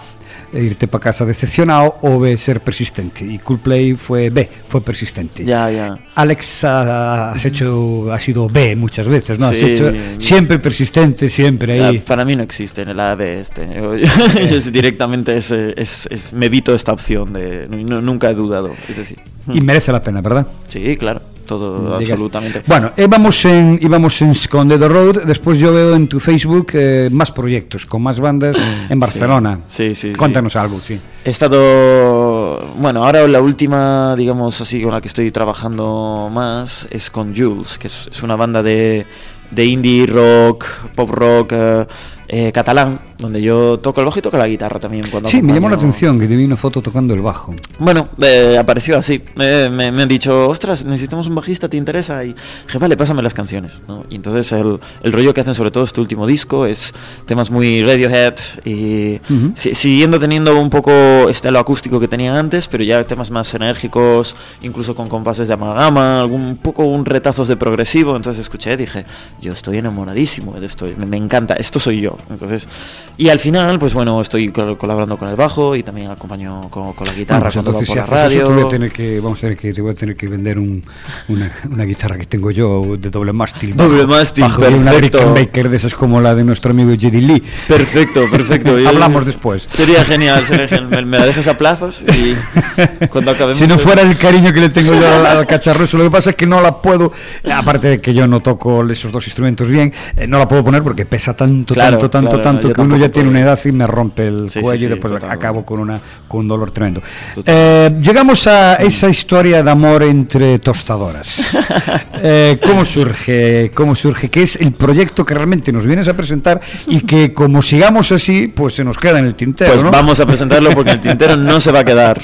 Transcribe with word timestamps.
irte 0.53 0.87
para 0.89 1.05
casa 1.05 1.25
decepcionado 1.25 1.97
o 2.03 2.19
B, 2.19 2.37
ser 2.39 2.61
persistente. 2.61 3.25
Y 3.25 3.39
Coolplay 3.39 3.95
fue 3.95 4.31
B, 4.31 4.49
fue 4.69 4.81
persistente. 4.81 5.45
Ya, 5.45 5.71
ya. 5.71 5.99
Alex 6.15 6.65
ha, 6.65 7.33
has 7.33 7.45
hecho, 7.45 8.13
ha 8.13 8.21
sido 8.21 8.49
B 8.49 8.77
muchas 8.77 9.09
veces, 9.09 9.39
¿no? 9.39 9.51
Sí, 9.51 9.57
has 9.57 9.63
hecho 9.63 9.93
siempre 10.19 10.59
persistente, 10.59 11.29
siempre 11.29 11.81
ahí. 11.81 11.99
Ya, 11.99 12.05
para 12.05 12.25
mí 12.25 12.37
no 12.37 12.43
existe 12.43 12.83
en 12.83 12.91
el 12.91 13.01
A, 13.01 13.15
B 13.15 13.41
este. 13.41 13.69
Yo, 13.75 13.97
yo, 13.97 14.07
es 14.41 14.73
directamente 14.73 15.37
es, 15.37 15.51
es, 15.51 16.09
es, 16.11 16.33
me 16.33 16.47
evito 16.47 16.75
esta 16.75 16.93
opción 16.93 17.33
de 17.33 17.67
no, 17.69 18.01
nunca 18.01 18.31
he 18.31 18.35
dudado, 18.35 18.73
es 18.89 18.97
decir. 18.97 19.19
Y 19.53 19.61
merece 19.61 19.93
la 19.93 20.03
pena, 20.03 20.21
¿verdad? 20.21 20.47
Sí, 20.69 20.97
claro 20.97 21.36
todo 21.47 21.97
absolutamente. 21.97 22.63
Bueno, 22.67 22.93
íbamos 22.97 23.45
en, 23.45 23.79
íbamos 23.81 24.21
en 24.21 24.35
Sconded 24.35 24.83
Road, 24.87 25.23
después 25.25 25.59
yo 25.59 25.73
veo 25.73 25.95
en 25.95 26.09
tu 26.09 26.21
Facebook 26.21 26.73
eh, 26.75 27.09
más 27.11 27.31
proyectos, 27.33 27.87
con 27.87 28.03
más 28.03 28.21
bandas 28.21 28.57
en 28.91 29.01
Barcelona. 29.01 29.61
Sí, 29.69 29.95
sí, 29.95 30.11
sí 30.11 30.15
Cuéntanos 30.15 30.53
sí. 30.53 30.59
algo, 30.59 30.81
sí. 30.81 31.01
He 31.25 31.31
estado, 31.31 32.61
bueno, 32.77 33.05
ahora 33.05 33.27
la 33.27 33.41
última, 33.41 34.15
digamos 34.17 34.61
así, 34.61 34.83
con 34.83 34.93
la 34.93 35.01
que 35.01 35.09
estoy 35.09 35.31
trabajando 35.31 36.31
más 36.33 36.87
es 36.91 37.11
con 37.11 37.35
Jules, 37.35 37.79
que 37.79 37.87
es, 37.87 38.09
es 38.11 38.23
una 38.23 38.37
banda 38.37 38.63
de, 38.63 39.07
de 39.51 39.65
indie 39.65 40.07
rock, 40.07 40.67
pop 40.95 41.11
rock, 41.11 41.53
eh, 41.53 41.87
eh, 42.29 42.53
catalán, 42.53 43.01
donde 43.19 43.43
yo 43.43 43.79
toco 43.79 44.01
el 44.01 44.07
bajo 44.07 44.19
y 44.19 44.23
toco 44.23 44.39
la 44.39 44.47
guitarra 44.47 44.81
también. 44.81 45.05
Cuando 45.11 45.29
sí, 45.29 45.39
acompaño... 45.39 45.53
me 45.53 45.57
llamó 45.57 45.69
la 45.71 45.77
atención 45.77 46.19
que 46.19 46.27
te 46.27 46.37
vi 46.37 46.45
una 46.45 46.57
foto 46.57 46.81
tocando 46.83 47.15
el 47.15 47.21
bajo. 47.21 47.55
Bueno, 47.79 48.09
eh, 48.23 48.57
apareció 48.59 48.97
así. 48.99 49.23
Eh, 49.39 49.69
me, 49.73 49.93
me, 49.93 50.03
han 50.03 50.09
dicho, 50.09 50.49
ostras, 50.49 50.85
necesitamos 50.85 51.27
un 51.27 51.35
bajista, 51.35 51.69
¿te 51.69 51.77
interesa? 51.77 52.25
Y 52.25 52.35
dije, 52.67 52.79
vale, 52.79 52.97
pásame 52.97 53.23
las 53.23 53.35
canciones. 53.35 53.83
¿no? 53.89 54.05
Y 54.09 54.17
entonces 54.17 54.53
el, 54.53 54.79
el, 55.03 55.13
rollo 55.13 55.35
que 55.35 55.41
hacen 55.41 55.55
sobre 55.55 55.71
todo 55.71 55.85
este 55.85 56.01
último 56.01 56.27
disco 56.27 56.67
es 56.67 56.95
temas 57.27 57.51
muy 57.51 57.83
Radiohead 57.83 58.35
y 58.65 59.17
uh 59.17 59.19
-huh. 59.29 59.53
si, 59.55 59.75
siguiendo 59.75 60.19
teniendo 60.19 60.59
un 60.61 60.71
poco 60.71 60.93
estilo 61.29 61.59
acústico 61.59 62.01
que 62.01 62.09
tenían 62.09 62.37
antes, 62.37 62.69
pero 62.69 62.85
ya 62.85 63.03
temas 63.05 63.31
más 63.31 63.53
enérgicos, 63.55 64.37
incluso 64.63 64.95
con 64.95 65.09
compases 65.09 65.49
de 65.49 65.55
amalgama, 65.55 66.21
algún 66.21 66.37
un 66.37 66.57
poco 66.57 66.85
un 66.85 67.05
retazos 67.05 67.49
de 67.49 67.57
progresivo. 67.57 68.17
Entonces 68.17 68.43
escuché 68.43 68.77
dije, 68.77 69.05
yo 69.41 69.53
estoy 69.53 69.79
enamoradísimo 69.79 70.53
de 70.61 70.67
esto, 70.67 70.87
me, 70.97 71.07
me 71.07 71.17
encanta, 71.17 71.55
esto 71.55 71.81
soy 71.81 72.01
yo. 72.01 72.17
Entonces, 72.31 72.69
y 73.19 73.29
al 73.29 73.39
final, 73.39 73.79
pues 73.79 73.95
bueno, 73.95 74.21
estoy 74.21 74.49
colaborando 74.51 75.17
con 75.17 75.29
el 75.29 75.37
bajo 75.37 75.75
y 75.75 75.83
también 75.83 76.11
acompaño 76.11 76.69
con, 76.71 76.93
con 76.93 77.07
la 77.07 77.13
guitarra 77.13 77.49
bueno, 77.49 77.63
pues 77.63 77.77
cuando 77.77 77.87
por 77.87 77.97
la 77.97 78.23
radio. 78.23 78.43
Eso, 78.43 78.55
voy 78.55 78.65
a 78.65 78.69
tener 78.69 78.93
que, 78.93 79.21
vamos 79.21 79.39
a 79.39 79.41
tener 79.43 79.57
que, 79.57 79.73
te 79.73 79.81
voy 79.81 79.93
a 79.93 79.95
tener 79.95 80.17
que 80.17 80.27
vender 80.27 80.59
un, 80.59 80.83
una, 81.29 81.53
una, 81.71 81.85
guitarra 81.85 82.19
que 82.19 82.27
tengo 82.27 82.51
yo 82.51 82.97
de 82.99 83.11
doble 83.11 83.33
mástil. 83.33 83.75
Doble 83.75 84.07
mástil, 84.07 84.45
bajo 84.45 84.61
perfecto. 84.61 85.19
Una 85.19 85.41
Baker 85.41 85.69
de 85.69 85.77
esas 85.77 85.95
como 85.95 86.21
la 86.21 86.35
de 86.35 86.45
nuestro 86.45 86.73
amigo 86.73 86.95
Jerry 86.99 87.21
Lee. 87.21 87.43
Perfecto, 87.69 88.25
perfecto. 88.31 88.77
Hablamos 88.87 89.25
después. 89.25 89.69
Sería 89.71 90.05
genial, 90.05 90.45
sería 90.47 90.69
genial. 90.69 90.89
Me, 90.89 91.03
me, 91.03 91.19
la 91.19 91.27
dejas 91.27 91.47
a 91.49 91.57
plazos 91.57 92.03
y 92.03 93.07
cuando 93.09 93.31
acabemos. 93.31 93.57
Si 93.57 93.67
no 93.67 93.79
fuera 93.79 94.03
el 94.03 94.17
cariño 94.19 94.53
que 94.53 94.61
le 94.61 94.71
tengo 94.71 94.93
yo 94.93 95.07
al, 95.07 95.27
al 95.27 95.47
cacharro, 95.49 95.85
eso 95.85 95.97
lo 95.97 96.05
que 96.05 96.11
pasa 96.11 96.31
es 96.31 96.37
que 96.37 96.47
no 96.47 96.61
la 96.61 96.83
puedo, 96.83 97.13
aparte 97.51 97.89
de 97.89 98.01
que 98.01 98.13
yo 98.13 98.27
no 98.27 98.41
toco 98.41 98.85
esos 98.91 99.11
dos 99.11 99.27
instrumentos 99.27 99.69
bien, 99.69 99.93
eh, 100.17 100.27
no 100.27 100.39
la 100.39 100.49
puedo 100.49 100.65
poner 100.65 100.83
porque 100.83 101.07
pesa 101.07 101.35
tanto, 101.35 101.75
claro, 101.75 101.99
tanto, 101.99 102.11
tanto, 102.11 102.31
claro, 102.31 102.43
tanto 102.43 102.73
que 102.73 102.81
uno 102.81 102.97
ya 102.97 103.06
ya 103.07 103.13
tiene 103.13 103.29
una 103.31 103.41
edad 103.41 103.59
y 103.65 103.73
me 103.73 103.87
rompe 103.87 104.27
el 104.29 104.51
Sí, 104.51 104.59
sí, 104.59 104.61
cuello 104.61 104.79
sí, 104.79 104.85
y 104.85 104.89
después 104.89 105.13
totalmente. 105.13 105.45
acabo 105.45 105.65
con, 105.65 105.81
una, 105.81 106.01
con 106.29 106.41
un 106.41 106.49
dolor 106.49 106.71
tremendo. 106.71 107.03
Eh, 107.45 107.91
llegamos 108.01 108.47
a 108.47 108.75
esa 108.77 109.09
historia 109.09 109.63
de 109.63 109.71
amor 109.71 110.03
entre 110.03 110.59
tostadoras. 110.59 111.41
Eh, 112.23 112.59
¿Cómo 112.63 112.85
surge? 112.87 113.71
¿Cómo 113.75 113.95
surge? 113.95 114.31
¿Qué 114.31 114.43
es 114.43 114.57
el 114.57 114.73
proyecto 114.73 115.25
que 115.25 115.35
realmente 115.35 115.71
nos 115.71 115.85
vienes 115.85 116.09
a 116.09 116.15
presentar 116.15 116.61
y 116.87 117.01
que 117.01 117.35
como 117.35 117.61
sigamos 117.61 118.11
así, 118.11 118.49
pues 118.49 118.75
se 118.75 118.85
nos 118.85 118.97
queda 118.97 119.19
en 119.19 119.27
el 119.27 119.35
tintero, 119.35 119.71
Pues 119.73 119.85
¿no? 119.85 119.91
vamos 119.91 120.19
a 120.19 120.27
presentarlo 120.27 120.71
porque 120.71 120.93
el 120.93 121.01
tintero 121.01 121.37
no 121.37 121.61
se 121.61 121.71
va 121.73 121.81
a 121.81 121.85
quedar. 121.85 122.19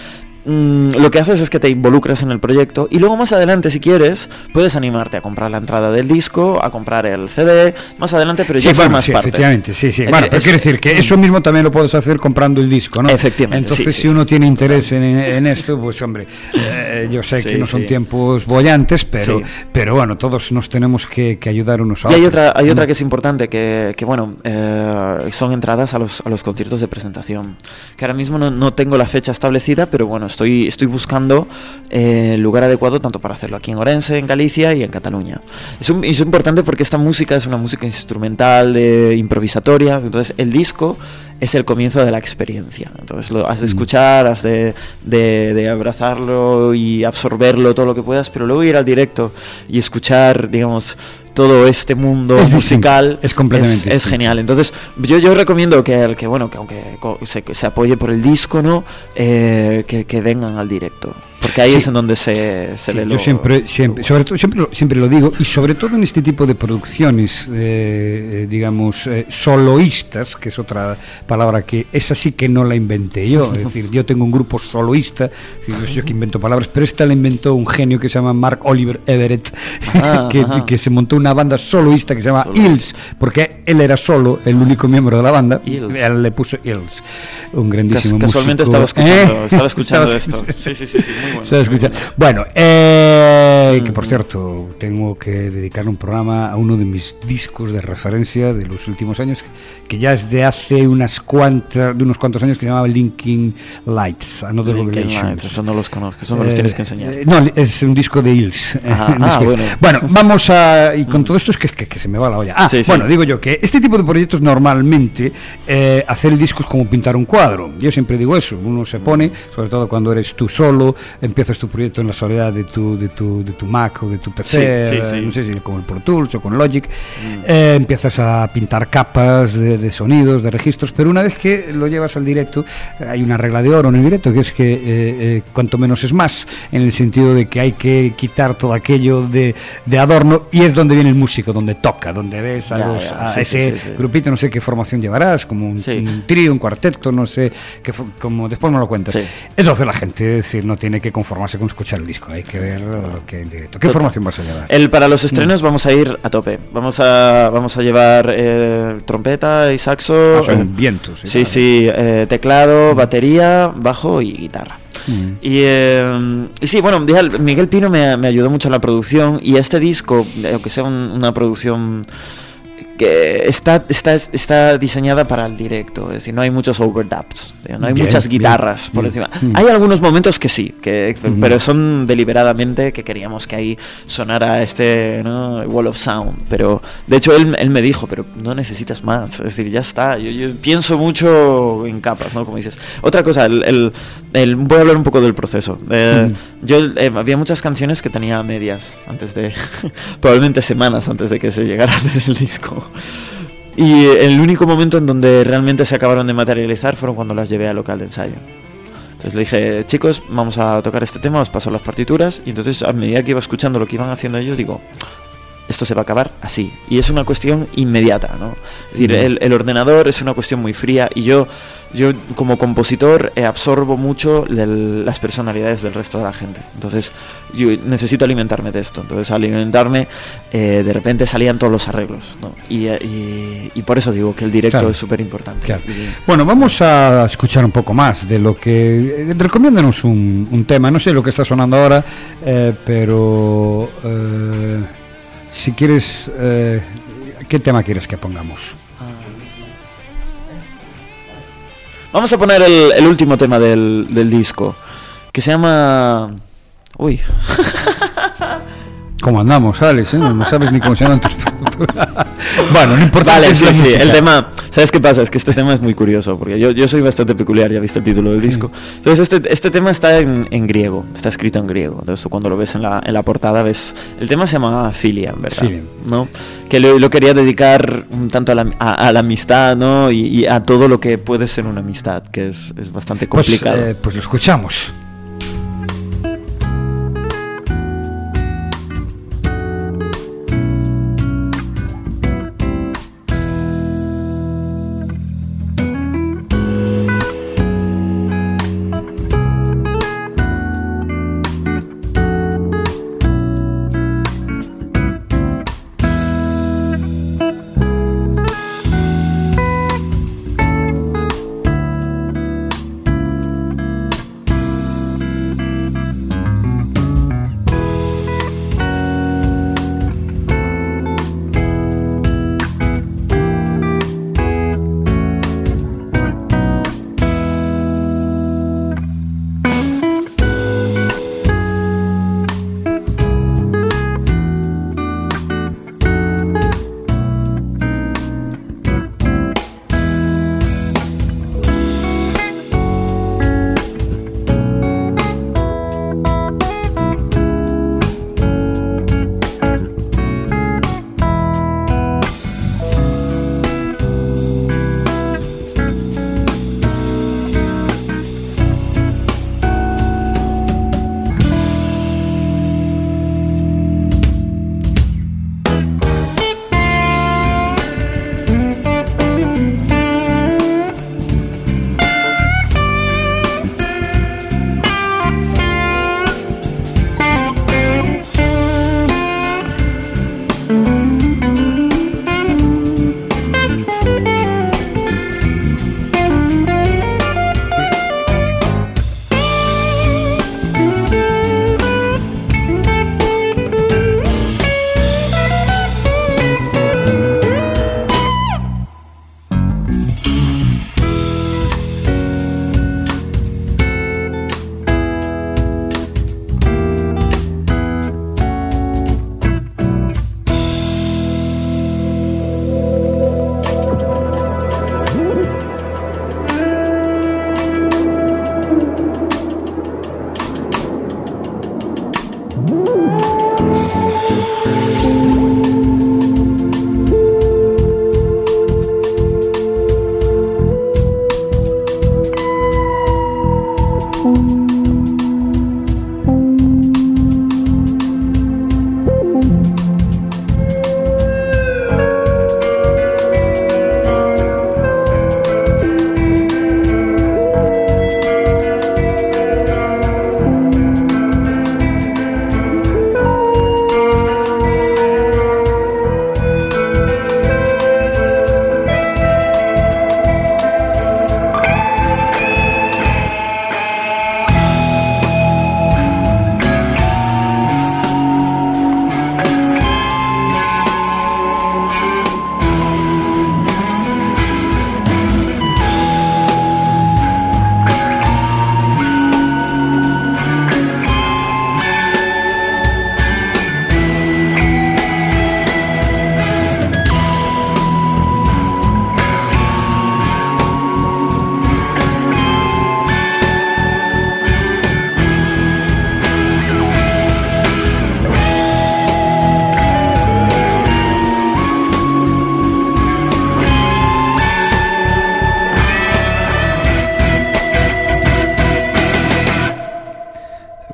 mm, 0.44 0.92
lo 0.96 1.10
que 1.10 1.18
haces 1.18 1.40
es 1.40 1.50
que 1.50 1.60
te 1.60 1.68
involucras 1.68 2.22
en 2.22 2.30
el 2.30 2.40
proyecto 2.40 2.88
y 2.90 2.98
luego 2.98 3.16
más 3.16 3.32
adelante, 3.32 3.70
si 3.70 3.80
quieres, 3.80 4.28
puedes 4.52 4.76
animarte 4.76 5.16
a 5.16 5.20
comprar 5.20 5.50
la 5.50 5.58
entrada 5.58 5.90
del 5.90 6.08
disco, 6.08 6.58
a 6.62 6.70
comprar 6.70 7.06
el 7.06 7.28
CD, 7.28 7.74
más 7.98 8.12
adelante, 8.14 8.44
pero 8.46 8.58
Sí, 8.58 8.66
ya 8.66 8.72
bueno, 8.72 8.84
formas 8.90 9.04
sí, 9.04 9.12
parte. 9.12 9.28
efectivamente, 9.28 9.74
sí, 9.74 9.92
sí. 9.92 10.02
Es 10.04 10.10
Bueno, 10.10 10.26
pero 10.28 10.38
es- 10.38 10.44
quiero 10.44 10.58
decir 10.58 10.80
que 10.80 10.92
eso 10.98 11.16
mismo 11.16 11.40
también 11.42 11.64
lo 11.64 11.70
puedes 11.70 11.94
hacer 11.94 12.18
comprando 12.18 12.60
el 12.60 12.68
disco, 12.68 13.02
¿no? 13.02 13.08
Efectivamente, 13.08 13.68
Entonces, 13.68 13.94
sí, 13.94 14.02
si 14.02 14.08
uno 14.08 14.24
tiene 14.26 14.46
interés 14.46 14.92
en, 14.92 15.02
en 15.04 15.46
esto, 15.46 15.80
pues 15.80 16.00
hombre, 16.02 16.26
eh, 16.54 17.08
yo 17.10 17.22
sé 17.22 17.42
que 17.44 17.58
no 17.58 17.66
son 17.66 17.86
tiempos 17.86 18.46
bollantes, 18.46 19.04
pero, 19.04 19.42
pero 19.72 19.94
bueno, 19.94 20.16
todos 20.18 20.52
nos 20.52 20.68
tenemos 20.68 21.06
que, 21.06 21.38
que 21.38 21.48
ayudar 21.48 21.80
unos 21.82 22.04
a 22.04 22.10
Y 22.10 22.14
hay 22.14 22.20
otros. 22.26 22.30
otra, 22.48 22.52
hay 22.60 22.70
otra 22.70 22.86
que 22.86 22.92
es 22.92 23.00
importante, 23.00 23.48
que, 23.48 23.94
que, 23.96 24.04
bueno, 24.04 24.34
eh, 24.44 25.18
son 25.30 25.52
entradas 25.52 25.94
a 25.94 25.98
los, 25.98 26.20
a 26.24 26.28
los 26.28 26.42
conciertos 26.42 26.80
de 26.80 26.88
presentación. 26.88 27.56
Que 27.96 28.04
ahora 28.04 28.14
mismo 28.14 28.38
no, 28.38 28.50
no 28.50 28.74
tengo 28.74 28.96
la 28.96 29.06
fecha 29.06 29.32
establecida, 29.32 29.86
pero 29.86 30.06
bueno, 30.06 30.26
estoy, 30.32 30.66
estoy 30.66 30.86
buscando 30.88 31.46
eh, 31.90 32.32
el 32.34 32.40
lugar 32.40 32.64
adecuado 32.64 32.98
tanto 33.00 33.20
para 33.20 33.34
hacerlo 33.34 33.56
aquí 33.56 33.70
en 33.70 33.78
Orense, 33.78 34.18
en 34.18 34.26
Galicia 34.26 34.74
y 34.74 34.82
en 34.82 34.90
Cataluña. 34.90 35.40
Es, 35.80 35.88
un- 35.90 36.04
es 36.04 36.18
importante 36.20 36.62
porque 36.62 36.82
esta 36.82 36.98
música 36.98 37.36
es 37.36 37.46
una 37.46 37.56
música 37.58 37.86
instrumental, 37.86 38.72
de, 38.72 39.16
improvisatoria, 39.16 39.96
entonces 40.02 40.34
el 40.38 40.50
disco 40.52 40.96
es 41.42 41.54
el 41.56 41.64
comienzo 41.64 42.04
de 42.04 42.10
la 42.12 42.18
experiencia. 42.18 42.90
Entonces 43.00 43.32
lo 43.32 43.48
has 43.48 43.58
de 43.60 43.66
escuchar, 43.66 44.28
has 44.28 44.42
de, 44.42 44.74
de- 45.04 45.52
de 45.54 45.68
abrazarlo 45.68 46.72
y 46.72 47.02
absorberlo 47.02 47.74
todo 47.74 47.84
lo 47.86 47.94
que 47.96 48.02
puedas, 48.02 48.30
pero 48.30 48.46
luego 48.46 48.62
ir 48.62 48.76
al 48.76 48.84
directo 48.84 49.32
y 49.68 49.78
escuchar, 49.78 50.48
digamos, 50.50 50.96
todo 51.34 51.66
este 51.66 51.94
mundo 51.96 52.34
Es 52.36 52.42
distinto, 52.50 52.54
musical 52.56 53.18
es 53.22 53.34
completamente 53.34 53.92
es, 53.96 54.04
genial. 54.04 54.38
Entonces, 54.38 54.72
yo, 54.98 55.18
yo 55.18 55.34
recomiendo 55.34 55.82
que, 55.82 56.00
el 56.02 56.14
que 56.14 56.26
bueno, 56.28 56.48
que 56.48 56.58
aunque 56.58 56.80
se, 57.24 57.42
que 57.42 57.54
se 57.54 57.66
apoye 57.66 57.96
por 57.96 58.10
el 58.10 58.22
disco, 58.22 58.62
¿no? 58.62 58.84
Eh, 59.16 59.84
que, 59.86 60.04
que 60.04 60.20
vengan 60.20 60.58
al 60.58 60.68
directo. 60.68 61.12
Porque 61.42 61.60
ahí 61.60 61.72
Sí. 61.72 61.76
es 61.76 61.86
en 61.88 61.94
donde 61.94 62.16
se, 62.16 62.78
se 62.78 62.92
Sí, 62.92 62.96
ve 62.98 63.02
yo 63.04 63.14
lo... 63.14 63.18
siempre, 63.18 63.66
siempre, 63.66 64.04
sobre 64.04 64.24
todo, 64.24 64.38
siempre, 64.38 64.60
lo- 64.60 64.70
siempre 64.72 64.98
lo 64.98 65.08
digo, 65.08 65.32
y 65.38 65.44
sobre 65.44 65.74
todo 65.74 65.96
en 65.96 66.02
este 66.04 66.22
tipo 66.22 66.46
de 66.46 66.54
producciones, 66.54 67.48
eh, 67.52 68.44
eh, 68.44 68.46
digamos, 68.48 69.06
eh, 69.08 69.26
soloístas, 69.28 70.36
que 70.36 70.48
es 70.50 70.58
otra 70.58 70.96
palabra 71.26 71.62
que 71.62 71.86
esa 71.92 72.14
sí 72.14 72.32
que 72.32 72.48
no 72.48 72.64
la 72.64 72.74
inventé 72.74 73.28
yo, 73.28 73.50
es 73.52 73.64
decir, 73.64 73.90
yo 73.90 74.06
tengo 74.06 74.24
un 74.24 74.30
grupo 74.30 74.58
soloísta, 74.58 75.30
es 75.66 75.80
decir, 75.80 75.96
yo 75.96 76.04
que 76.04 76.10
invento 76.12 76.38
palabras, 76.40 76.68
pero 76.72 76.84
esta 76.84 77.04
la 77.06 77.12
inventó 77.12 77.54
un 77.54 77.66
genio 77.66 77.98
que 77.98 78.08
se 78.08 78.14
llama 78.14 78.32
Mark 78.32 78.60
Oliver 78.64 79.00
Everett, 79.06 79.52
Ah, 79.94 80.28
que, 80.32 80.44
que 80.66 80.78
se 80.78 80.90
montó 80.90 81.16
una 81.16 81.34
banda 81.34 81.58
soloísta 81.58 82.14
que 82.14 82.20
se 82.20 82.28
llama 82.28 82.44
Solo. 82.44 82.56
Hills, 82.60 82.94
porque 83.18 83.62
él 83.66 83.80
era 83.80 83.96
solo, 83.96 84.40
el 84.44 84.54
único 84.56 84.88
miembro 84.88 85.16
de 85.16 85.22
la 85.22 85.30
banda, 85.30 85.60
Hills. 85.64 85.94
él 85.96 86.22
le 86.22 86.30
puso 86.30 86.56
Hills, 86.62 87.02
un 87.52 87.64
Cas- 87.64 87.72
grandísimo 87.72 88.18
casualmente 88.20 88.62
músico. 88.64 88.84
estaba 88.84 88.84
escuchando, 88.84 89.34
¿Eh? 89.34 89.44
estaba 89.50 89.66
escuchando 89.66 90.12
esto. 90.12 90.44
Sí, 90.54 90.74
sí, 90.74 90.86
sí, 90.86 91.02
sí, 91.02 91.10
muy 91.22 91.31
bueno. 91.34 91.48
Muy 91.50 91.60
escuchando. 91.60 91.98
bueno. 92.16 92.44
Eh, 92.54 93.78
Mm. 93.80 93.84
que 93.84 93.92
por 93.92 94.06
cierto, 94.06 94.70
tengo 94.78 95.16
que 95.18 95.30
dedicar 95.30 95.88
un 95.88 95.96
programa 95.96 96.50
a 96.50 96.56
uno 96.56 96.76
de 96.76 96.84
mis 96.84 97.16
discos 97.26 97.72
de 97.72 97.80
referencia 97.80 98.52
de 98.52 98.66
los 98.66 98.86
últimos 98.88 99.18
años, 99.20 99.44
que 99.88 99.98
ya 99.98 100.12
es 100.12 100.30
de 100.30 100.44
hace 100.44 100.86
unas 100.86 101.20
cuantas, 101.20 101.96
de 101.96 102.04
unos 102.04 102.18
cuantos 102.18 102.42
años, 102.42 102.58
que 102.58 102.62
se 102.62 102.68
llamaba 102.68 102.86
Linking 102.88 103.54
Lights, 103.86 104.42
Another 104.44 104.74
Linkin 104.74 104.94
Revelation. 104.94 105.26
Lights, 105.28 105.44
eso 105.44 105.62
no 105.62 105.72
los 105.74 105.88
conozco, 105.88 106.22
eso 106.22 106.36
me 106.36 106.44
los 106.44 106.52
Eh, 106.52 106.56
tienes 106.56 106.74
que 106.74 106.82
enseñar. 106.82 107.12
eh, 107.14 107.22
no, 107.24 107.38
es 107.54 107.82
un 107.82 107.94
disco 107.94 108.20
de 108.20 108.32
Hills. 108.34 108.78
Ah, 108.86 109.40
bueno. 109.44 109.62
Bueno, 109.80 110.00
vamos 110.10 110.50
a. 110.50 110.94
Y 110.94 111.04
con 111.06 111.24
todo 111.24 111.36
esto 111.36 111.50
es 111.50 111.56
que, 111.56 111.68
que, 111.68 111.86
que 111.86 111.98
se 111.98 112.08
me 112.08 112.18
va 112.18 112.28
la 112.28 112.38
olla. 112.38 112.54
Ah, 112.56 112.68
Sí, 112.68 112.84
sí. 112.84 112.90
bueno, 112.90 113.06
digo 113.06 113.24
yo 113.24 113.40
que 113.40 113.58
este 113.62 113.80
tipo 113.80 113.96
de 113.96 114.04
proyectos 114.04 114.40
normalmente 114.40 115.32
eh, 115.66 116.04
hacer 116.06 116.32
el 116.32 116.38
disco 116.38 116.62
es 116.62 116.68
como 116.68 116.86
pintar 116.86 117.16
un 117.16 117.24
cuadro. 117.24 117.70
Yo 117.78 117.90
siempre 117.90 118.18
digo 118.18 118.36
eso. 118.36 118.58
Uno 118.62 118.84
se 118.84 118.98
pone, 118.98 119.30
sobre 119.54 119.68
todo 119.70 119.88
cuando 119.88 120.12
eres 120.12 120.34
tú 120.34 120.48
solo, 120.48 120.94
empiezas 121.22 121.58
tu 121.58 121.68
proyecto 121.68 122.00
en 122.02 122.08
la 122.08 122.12
soledad 122.12 122.52
de 122.52 122.64
tu, 122.64 122.98
de 122.98 123.08
tu, 123.08 123.42
de 123.44 123.52
tu 123.52 123.64
Mac 123.64 124.02
o 124.02 124.10
de 124.10 124.18
tu 124.18 124.32
PC, 124.32 124.82
Sí, 124.82 124.88
sí, 124.90 124.96
eh, 125.00 125.04
sí. 125.04 125.20
no 125.24 125.30
sé 125.32 125.44
si 125.44 125.58
con 125.60 125.76
el 125.76 125.82
Pro 125.82 126.00
Tools 126.00 126.34
o 126.34 126.40
con 126.40 126.58
Logic. 126.58 126.84
Mm. 126.86 127.44
Eh, 127.46 127.74
empiezas 127.76 128.18
a 128.18 128.50
pintar 128.52 128.88
capas 128.88 129.54
de, 129.54 129.78
de 129.78 129.90
sonidos, 129.90 130.42
de 130.42 130.50
registros, 130.50 130.92
pero 130.92 131.08
una 131.08 131.22
vez 131.22 131.34
que 131.38 131.72
lo 131.72 131.86
llevas 131.86 132.16
al 132.16 132.24
directo, 132.24 132.64
hay 133.08 133.22
una 133.22 133.36
regla 133.36 133.62
de 133.62 133.70
oro 133.70 133.88
en 133.90 133.94
el 133.96 134.02
directo, 134.04 134.32
que 134.32 134.40
es 134.40 134.52
que 134.52 134.72
eh, 134.74 134.78
eh, 134.84 135.42
cuanto 135.52 135.78
menos 135.78 136.02
es 136.02 136.12
más, 136.12 136.46
en 136.72 136.82
el 136.82 136.92
sentido 136.92 137.34
de 137.34 137.46
que 137.46 137.60
hay 137.60 137.72
que 137.72 138.14
quitar 138.16 138.56
todo 138.56 138.72
aquello 138.72 139.22
de, 139.26 139.54
de 139.86 139.98
adorno 140.00 140.46
y 140.50 140.62
es 140.62 140.74
donde 140.74 140.94
viene 140.96 141.10
el 141.10 141.16
músico, 141.16 141.52
donde 141.52 141.76
toca, 141.76 142.12
donde 142.12 142.40
ves 142.40 142.72
a, 142.72 142.78
Ya, 142.78 142.86
los- 142.88 143.04
ya, 143.08 143.24
a 143.32 143.40
ese 143.40 143.74
grupito, 143.96 144.28
no 144.28 144.36
sé 144.36 144.50
qué 144.50 144.60
formación 144.60 145.00
llevarás, 145.00 145.46
como 145.46 145.66
un, 145.70 145.76
un 145.76 146.24
trío, 146.26 146.50
un 146.50 146.58
cuarteto, 146.58 147.12
no 147.12 147.26
sé, 147.26 147.52
fo- 147.84 148.10
como 148.18 148.48
después 148.48 148.72
me 148.72 148.80
lo 148.80 148.88
cuentas. 148.88 149.16
Eso 149.56 149.70
hace 149.70 149.84
la 149.84 149.92
gente, 149.92 150.38
es 150.38 150.44
decir, 150.46 150.64
no 150.64 150.76
tiene 150.76 151.00
que 151.00 151.11
conformarse 151.12 151.58
con 151.58 151.66
escuchar 151.68 152.00
el 152.00 152.06
disco, 152.06 152.32
hay 152.32 152.42
que 152.42 152.58
ver 152.58 152.80
lo 152.80 153.24
que 153.26 153.36
hay 153.36 153.42
en 153.42 153.50
directo. 153.50 153.78
¿Qué 153.78 153.86
Total. 153.86 153.92
formación 153.92 154.24
vas 154.24 154.38
a 154.38 154.42
llevar? 154.42 154.64
El, 154.68 154.90
para 154.90 155.06
los 155.08 155.22
estrenos 155.24 155.62
vamos 155.62 155.86
a 155.86 155.92
ir 155.92 156.18
a 156.22 156.30
tope. 156.30 156.58
Vamos 156.72 156.98
a, 157.00 157.50
vamos 157.52 157.76
a 157.76 157.82
llevar 157.82 158.32
eh, 158.36 159.00
trompeta 159.04 159.72
y 159.72 159.78
saxo. 159.78 160.38
Ah, 160.40 160.42
son 160.44 160.74
vientos. 160.74 161.20
sí, 161.24 161.38
tal. 161.38 161.46
sí, 161.46 161.86
eh, 161.92 162.26
teclado, 162.28 162.94
batería, 162.94 163.72
bajo 163.76 164.20
y 164.22 164.32
guitarra. 164.32 164.78
Mm. 165.06 165.28
Y, 165.42 165.60
eh, 165.64 166.46
y 166.60 166.66
sí, 166.66 166.80
bueno, 166.80 167.00
Miguel 167.00 167.68
Pino 167.68 167.90
me, 167.90 168.16
me 168.16 168.28
ayudó 168.28 168.50
mucho 168.50 168.68
en 168.68 168.72
la 168.72 168.80
producción 168.80 169.38
y 169.42 169.56
este 169.56 169.78
disco, 169.80 170.26
aunque 170.52 170.70
sea 170.70 170.84
un- 170.84 171.10
una 171.12 171.32
producción 171.32 172.06
que 173.02 173.46
está, 173.48 173.84
está, 173.88 174.14
está 174.14 174.78
diseñada 174.78 175.26
para 175.26 175.46
el 175.46 175.56
directo, 175.56 176.08
es 176.08 176.14
decir, 176.18 176.34
no 176.34 176.42
hay 176.42 176.50
muchos 176.50 176.78
overdubs, 176.80 177.54
no 177.78 177.86
hay 177.86 177.92
Bien, 177.92 178.06
muchas 178.06 178.28
bien, 178.28 178.38
guitarras 178.40 178.90
por 178.90 179.02
bien. 179.04 179.06
encima. 179.24 179.30
Mm. 179.40 179.56
Hay 179.56 179.66
algunos 179.68 180.00
momentos 180.00 180.38
que 180.38 180.48
sí, 180.48 180.74
que, 180.80 181.16
Mm. 181.22 181.40
pero 181.40 181.58
son 181.60 182.06
deliberadamente 182.06 182.92
que 182.92 183.02
queríamos 183.04 183.46
que 183.46 183.56
ahí 183.56 183.78
sonara 184.06 184.62
este 184.62 185.20
¿no? 185.24 185.60
Wall 185.62 185.86
of 185.88 185.96
Sound, 185.96 186.44
pero 186.48 186.80
de 187.06 187.16
hecho 187.16 187.34
él, 187.34 187.56
él 187.58 187.70
me 187.70 187.82
dijo, 187.82 188.06
pero 188.06 188.24
no 188.42 188.54
necesitas 188.54 189.02
más, 189.04 189.34
es 189.40 189.44
decir, 189.44 189.68
ya 189.70 189.80
está, 189.80 190.18
yo, 190.18 190.30
yo 190.30 190.54
pienso 190.56 190.96
mucho 190.98 191.86
en 191.86 192.00
capas, 192.00 192.34
¿no? 192.34 192.44
Como 192.44 192.56
dices. 192.56 192.78
Otra 193.02 193.22
cosa, 193.22 193.46
el, 193.46 193.62
el- 193.64 193.92
el- 194.32 194.56
voy 194.56 194.78
a 194.78 194.80
hablar 194.82 194.96
un 194.96 195.02
poco 195.02 195.20
del 195.20 195.34
proceso. 195.34 195.78
Eh, 195.90 196.10
Mm. 196.30 196.34
Yo 196.64 196.76
eh, 196.96 197.10
había 197.16 197.36
muchas 197.36 197.60
canciones 197.60 198.02
que 198.02 198.08
tenía 198.10 198.38
a 198.38 198.42
medias 198.44 198.92
antes 199.08 199.34
de, 199.34 199.52
probablemente 200.20 200.62
semanas 200.62 201.08
antes 201.08 201.30
de 201.30 201.40
que 201.40 201.50
se 201.50 201.64
llegara 201.64 201.92
el 202.26 202.34
disco. 202.36 202.90
Y 203.76 204.04
el 204.04 204.38
único 204.40 204.66
momento 204.66 204.98
en 204.98 205.06
donde 205.06 205.44
realmente 205.44 205.86
se 205.86 205.94
acabaron 205.94 206.26
de 206.26 206.34
materializar 206.34 206.94
fueron 206.94 207.16
cuando 207.16 207.34
las 207.34 207.48
llevé 207.48 207.68
al 207.68 207.76
local 207.76 207.98
de 207.98 208.06
ensayo. 208.06 208.34
Entonces 209.12 209.34
le 209.34 209.40
dije, 209.40 209.84
chicos, 209.84 210.22
vamos 210.28 210.58
a 210.58 210.82
tocar 210.82 211.02
este 211.02 211.20
tema, 211.20 211.40
os 211.40 211.48
paso 211.48 211.70
las 211.70 211.82
partituras. 211.82 212.42
Y 212.44 212.50
entonces 212.50 212.82
a 212.82 212.92
medida 212.92 213.22
que 213.22 213.30
iba 213.30 213.40
escuchando 213.40 213.78
lo 213.78 213.86
que 213.86 213.94
iban 213.96 214.10
haciendo 214.10 214.38
ellos, 214.38 214.58
digo, 214.58 214.80
esto 215.72 215.84
se 215.84 215.94
va 215.94 216.02
a 216.02 216.04
acabar 216.04 216.30
así. 216.40 216.72
Y 216.88 216.98
es 216.98 217.10
una 217.10 217.24
cuestión 217.24 217.66
inmediata, 217.74 218.36
¿no? 218.38 218.54
Es 218.92 219.00
decir, 219.00 219.12
el, 219.12 219.38
el 219.42 219.52
ordenador 219.52 220.06
es 220.06 220.22
una 220.22 220.32
cuestión 220.34 220.60
muy 220.62 220.72
fría 220.72 221.08
y 221.14 221.22
yo, 221.24 221.48
yo 221.92 222.12
como 222.36 222.56
compositor 222.58 223.32
eh, 223.36 223.44
absorbo 223.44 223.96
mucho 223.96 224.44
del- 224.48 225.04
las 225.04 225.18
personalidades 225.18 225.82
del 225.82 225.92
resto 225.94 226.18
de 226.18 226.24
la 226.24 226.32
gente. 226.32 226.60
Entonces 226.74 227.10
yo 227.54 227.68
necesito 227.86 228.24
alimentarme 228.24 228.70
de 228.70 228.80
esto. 228.80 229.00
Entonces 229.00 229.30
al 229.30 229.42
alimentarme, 229.42 230.06
eh, 230.52 230.82
de 230.84 230.92
repente 230.92 231.26
salían 231.26 231.58
todos 231.58 231.72
los 231.72 231.88
arreglos, 231.88 232.38
¿no? 232.40 232.54
Y, 232.68 232.86
eh, 232.86 232.98
y- 233.02 233.78
y 233.78 233.82
por 233.82 233.98
eso 233.98 234.12
digo 234.12 234.34
que 234.36 234.44
el 234.44 234.52
directo 234.52 234.78
Claro. 234.78 234.90
es 234.90 234.96
súper 234.96 235.20
importante. 235.20 235.66
Claro. 235.66 235.82
Bueno, 236.26 236.44
vamos 236.46 236.80
a 236.82 237.26
escuchar 237.26 237.64
un 237.64 237.72
poco 237.72 237.92
más 237.94 238.28
de 238.28 238.38
lo 238.38 238.56
que... 238.56 239.26
eh, 239.30 239.34
recomiéndanos 239.36 240.04
un, 240.04 240.46
un 240.50 240.64
tema, 240.64 240.90
no 240.90 241.00
sé 241.00 241.12
lo 241.12 241.22
que 241.22 241.30
está 241.30 241.44
sonando 241.44 241.76
ahora, 241.76 242.04
pero 242.86 243.88
si 245.52 245.72
quieres, 245.72 246.30
eh, 246.38 246.82
¿qué 247.48 247.58
tema 247.58 247.82
quieres 247.82 248.06
que 248.08 248.16
pongamos? 248.16 248.74
Vamos 252.12 252.32
a 252.32 252.38
poner 252.38 252.60
el, 252.62 252.92
el 252.92 253.06
último 253.06 253.36
tema 253.38 253.58
del, 253.58 254.06
del 254.10 254.30
disco, 254.30 254.74
que 255.32 255.40
se 255.40 255.50
llama... 255.52 256.30
Uy, 256.98 257.20
¿Cómo 259.22 259.40
andamos, 259.40 259.80
Alex? 259.80 260.14
eh? 260.14 260.18
No 260.18 260.44
sabes 260.48 260.72
ni 260.72 260.80
cómo 260.80 260.94
se 260.96 261.04
llaman 261.04 261.20
tus... 261.20 261.30
bueno, 262.72 262.96
no 262.96 263.02
importa. 263.02 263.32
Vale, 263.32 263.54
sí, 263.54 263.72
sí, 263.72 263.94
el 263.94 264.12
tema, 264.12 264.51
¿sabes 264.72 264.90
qué 264.90 264.98
pasa? 265.00 265.22
Es 265.22 265.30
que 265.30 265.38
este 265.38 265.52
tema 265.54 265.72
es 265.72 265.80
muy 265.80 265.94
curioso, 265.94 266.36
porque 266.36 266.58
yo, 266.58 266.72
yo 266.72 266.88
soy 266.88 267.00
bastante 267.00 267.36
peculiar, 267.36 267.70
ya 267.70 267.78
viste 267.78 268.00
el 268.00 268.04
título 268.04 268.32
del 268.32 268.40
disco. 268.40 268.72
Entonces, 268.96 269.30
este, 269.32 269.52
este 269.52 269.70
tema 269.70 269.92
está 269.92 270.18
en, 270.18 270.48
en 270.50 270.66
griego, 270.66 271.04
está 271.14 271.28
escrito 271.28 271.60
en 271.60 271.68
griego. 271.68 271.98
Entonces, 272.00 272.24
tú 272.24 272.28
cuando 272.28 272.48
lo 272.48 272.56
ves 272.56 272.74
en 272.74 272.82
la, 272.82 273.00
en 273.06 273.14
la 273.14 273.22
portada, 273.22 273.62
ves. 273.62 273.94
El 274.18 274.26
tema 274.26 274.48
se 274.48 274.54
llama 274.54 274.90
Filia, 274.90 275.30
en 275.30 275.42
verdad. 275.42 275.62
Filia. 275.62 275.82
¿no? 276.08 276.26
Que 276.68 276.80
lo, 276.80 276.98
lo 276.98 277.08
quería 277.10 277.34
dedicar 277.34 278.06
un 278.10 278.28
tanto 278.28 278.50
a 278.50 278.54
la, 278.56 278.66
a, 278.80 279.08
a 279.08 279.12
la 279.12 279.20
amistad, 279.20 279.76
¿no? 279.76 280.10
Y, 280.10 280.20
y 280.26 280.46
a 280.46 280.62
todo 280.64 280.88
lo 280.88 280.98
que 280.98 281.18
puede 281.18 281.46
ser 281.46 281.66
una 281.66 281.80
amistad, 281.80 282.22
que 282.24 282.48
es, 282.48 282.74
es 282.80 282.90
bastante 282.92 283.28
Pues, 283.28 283.46
complicado. 283.46 283.76
eh, 283.86 283.94
pues 283.94 284.14
lo 284.16 284.20
escuchamos. 284.20 284.92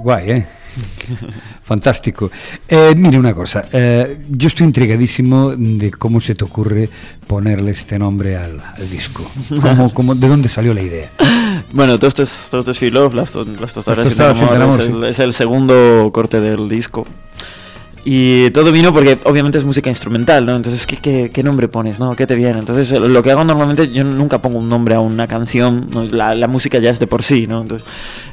Guay, 0.09 0.31
¿eh? 0.31 0.47
Fantástico. 1.65 2.31
Eh, 2.67 2.95
mire 2.97 3.19
una 3.19 3.35
cosa, 3.35 3.69
eh, 3.71 4.21
yo 4.31 4.49
estoy 4.49 4.65
intrigadísimo 4.65 5.55
de 5.55 5.91
cómo 5.91 6.19
se 6.19 6.35
te 6.35 6.45
ocurre 6.45 6.89
ponerle 7.27 7.73
este 7.73 7.99
nombre 7.99 8.39
al, 8.39 8.59
al 8.59 8.89
disco. 8.89 9.31
¿Cómo, 9.61 9.93
cómo, 9.95 10.15
¿De 10.15 10.27
dónde 10.27 10.49
salió 10.49 10.73
la 10.73 10.81
idea? 10.81 11.11
Bueno, 11.73 11.99
todo 11.99 12.09
esto 12.09 12.23
es, 12.23 12.49
todo 12.51 12.61
esto 12.61 12.71
es 12.71 12.79
Feel 12.79 12.95
Love, 12.95 13.13
las, 13.13 13.35
las 13.35 13.73
tostadas, 13.75 13.99
Las 13.99 14.09
sin 14.09 14.17
tostadas 14.17 14.39
sin 14.39 14.49
amor, 14.49 14.63
amor, 14.63 14.81
es, 14.81 14.87
el, 14.87 15.03
sí. 15.03 15.09
es 15.09 15.19
el 15.19 15.33
segundo 15.35 16.11
corte 16.11 16.41
del 16.41 16.71
disco. 16.71 17.07
Y 18.11 18.49
todo 18.53 18.73
vino 18.73 18.91
porque 18.91 19.19
obviamente 19.25 19.59
es 19.59 19.67
música 19.67 19.91
instrumental, 19.91 20.47
¿no? 20.47 20.57
Entonces, 20.57 20.87
¿qué, 20.87 20.97
qué, 20.97 21.31
qué 21.31 21.43
nombre 21.43 21.69
pones, 21.69 21.99
no? 21.99 22.17
¿Qué 22.17 22.27
te 22.27 22.37
viene? 22.37 22.59
Entonces, 22.59 22.91
eh, 22.93 22.99
lo 23.01 23.23
que 23.23 23.33
hago 23.33 23.45
normalmente, 23.45 23.89
yo 23.91 24.03
nunca 24.03 24.41
pongo 24.41 24.59
un 24.61 24.67
nombre 24.67 24.95
a 24.95 25.01
una 25.01 25.27
canción, 25.29 25.89
¿no? 25.93 26.05
la, 26.05 26.35
la 26.35 26.49
música 26.49 26.79
ya 26.79 26.89
es 26.89 26.99
de 27.01 27.07
por 27.07 27.23
sí, 27.23 27.47
¿no? 27.47 27.61
Entonces, 27.61 27.87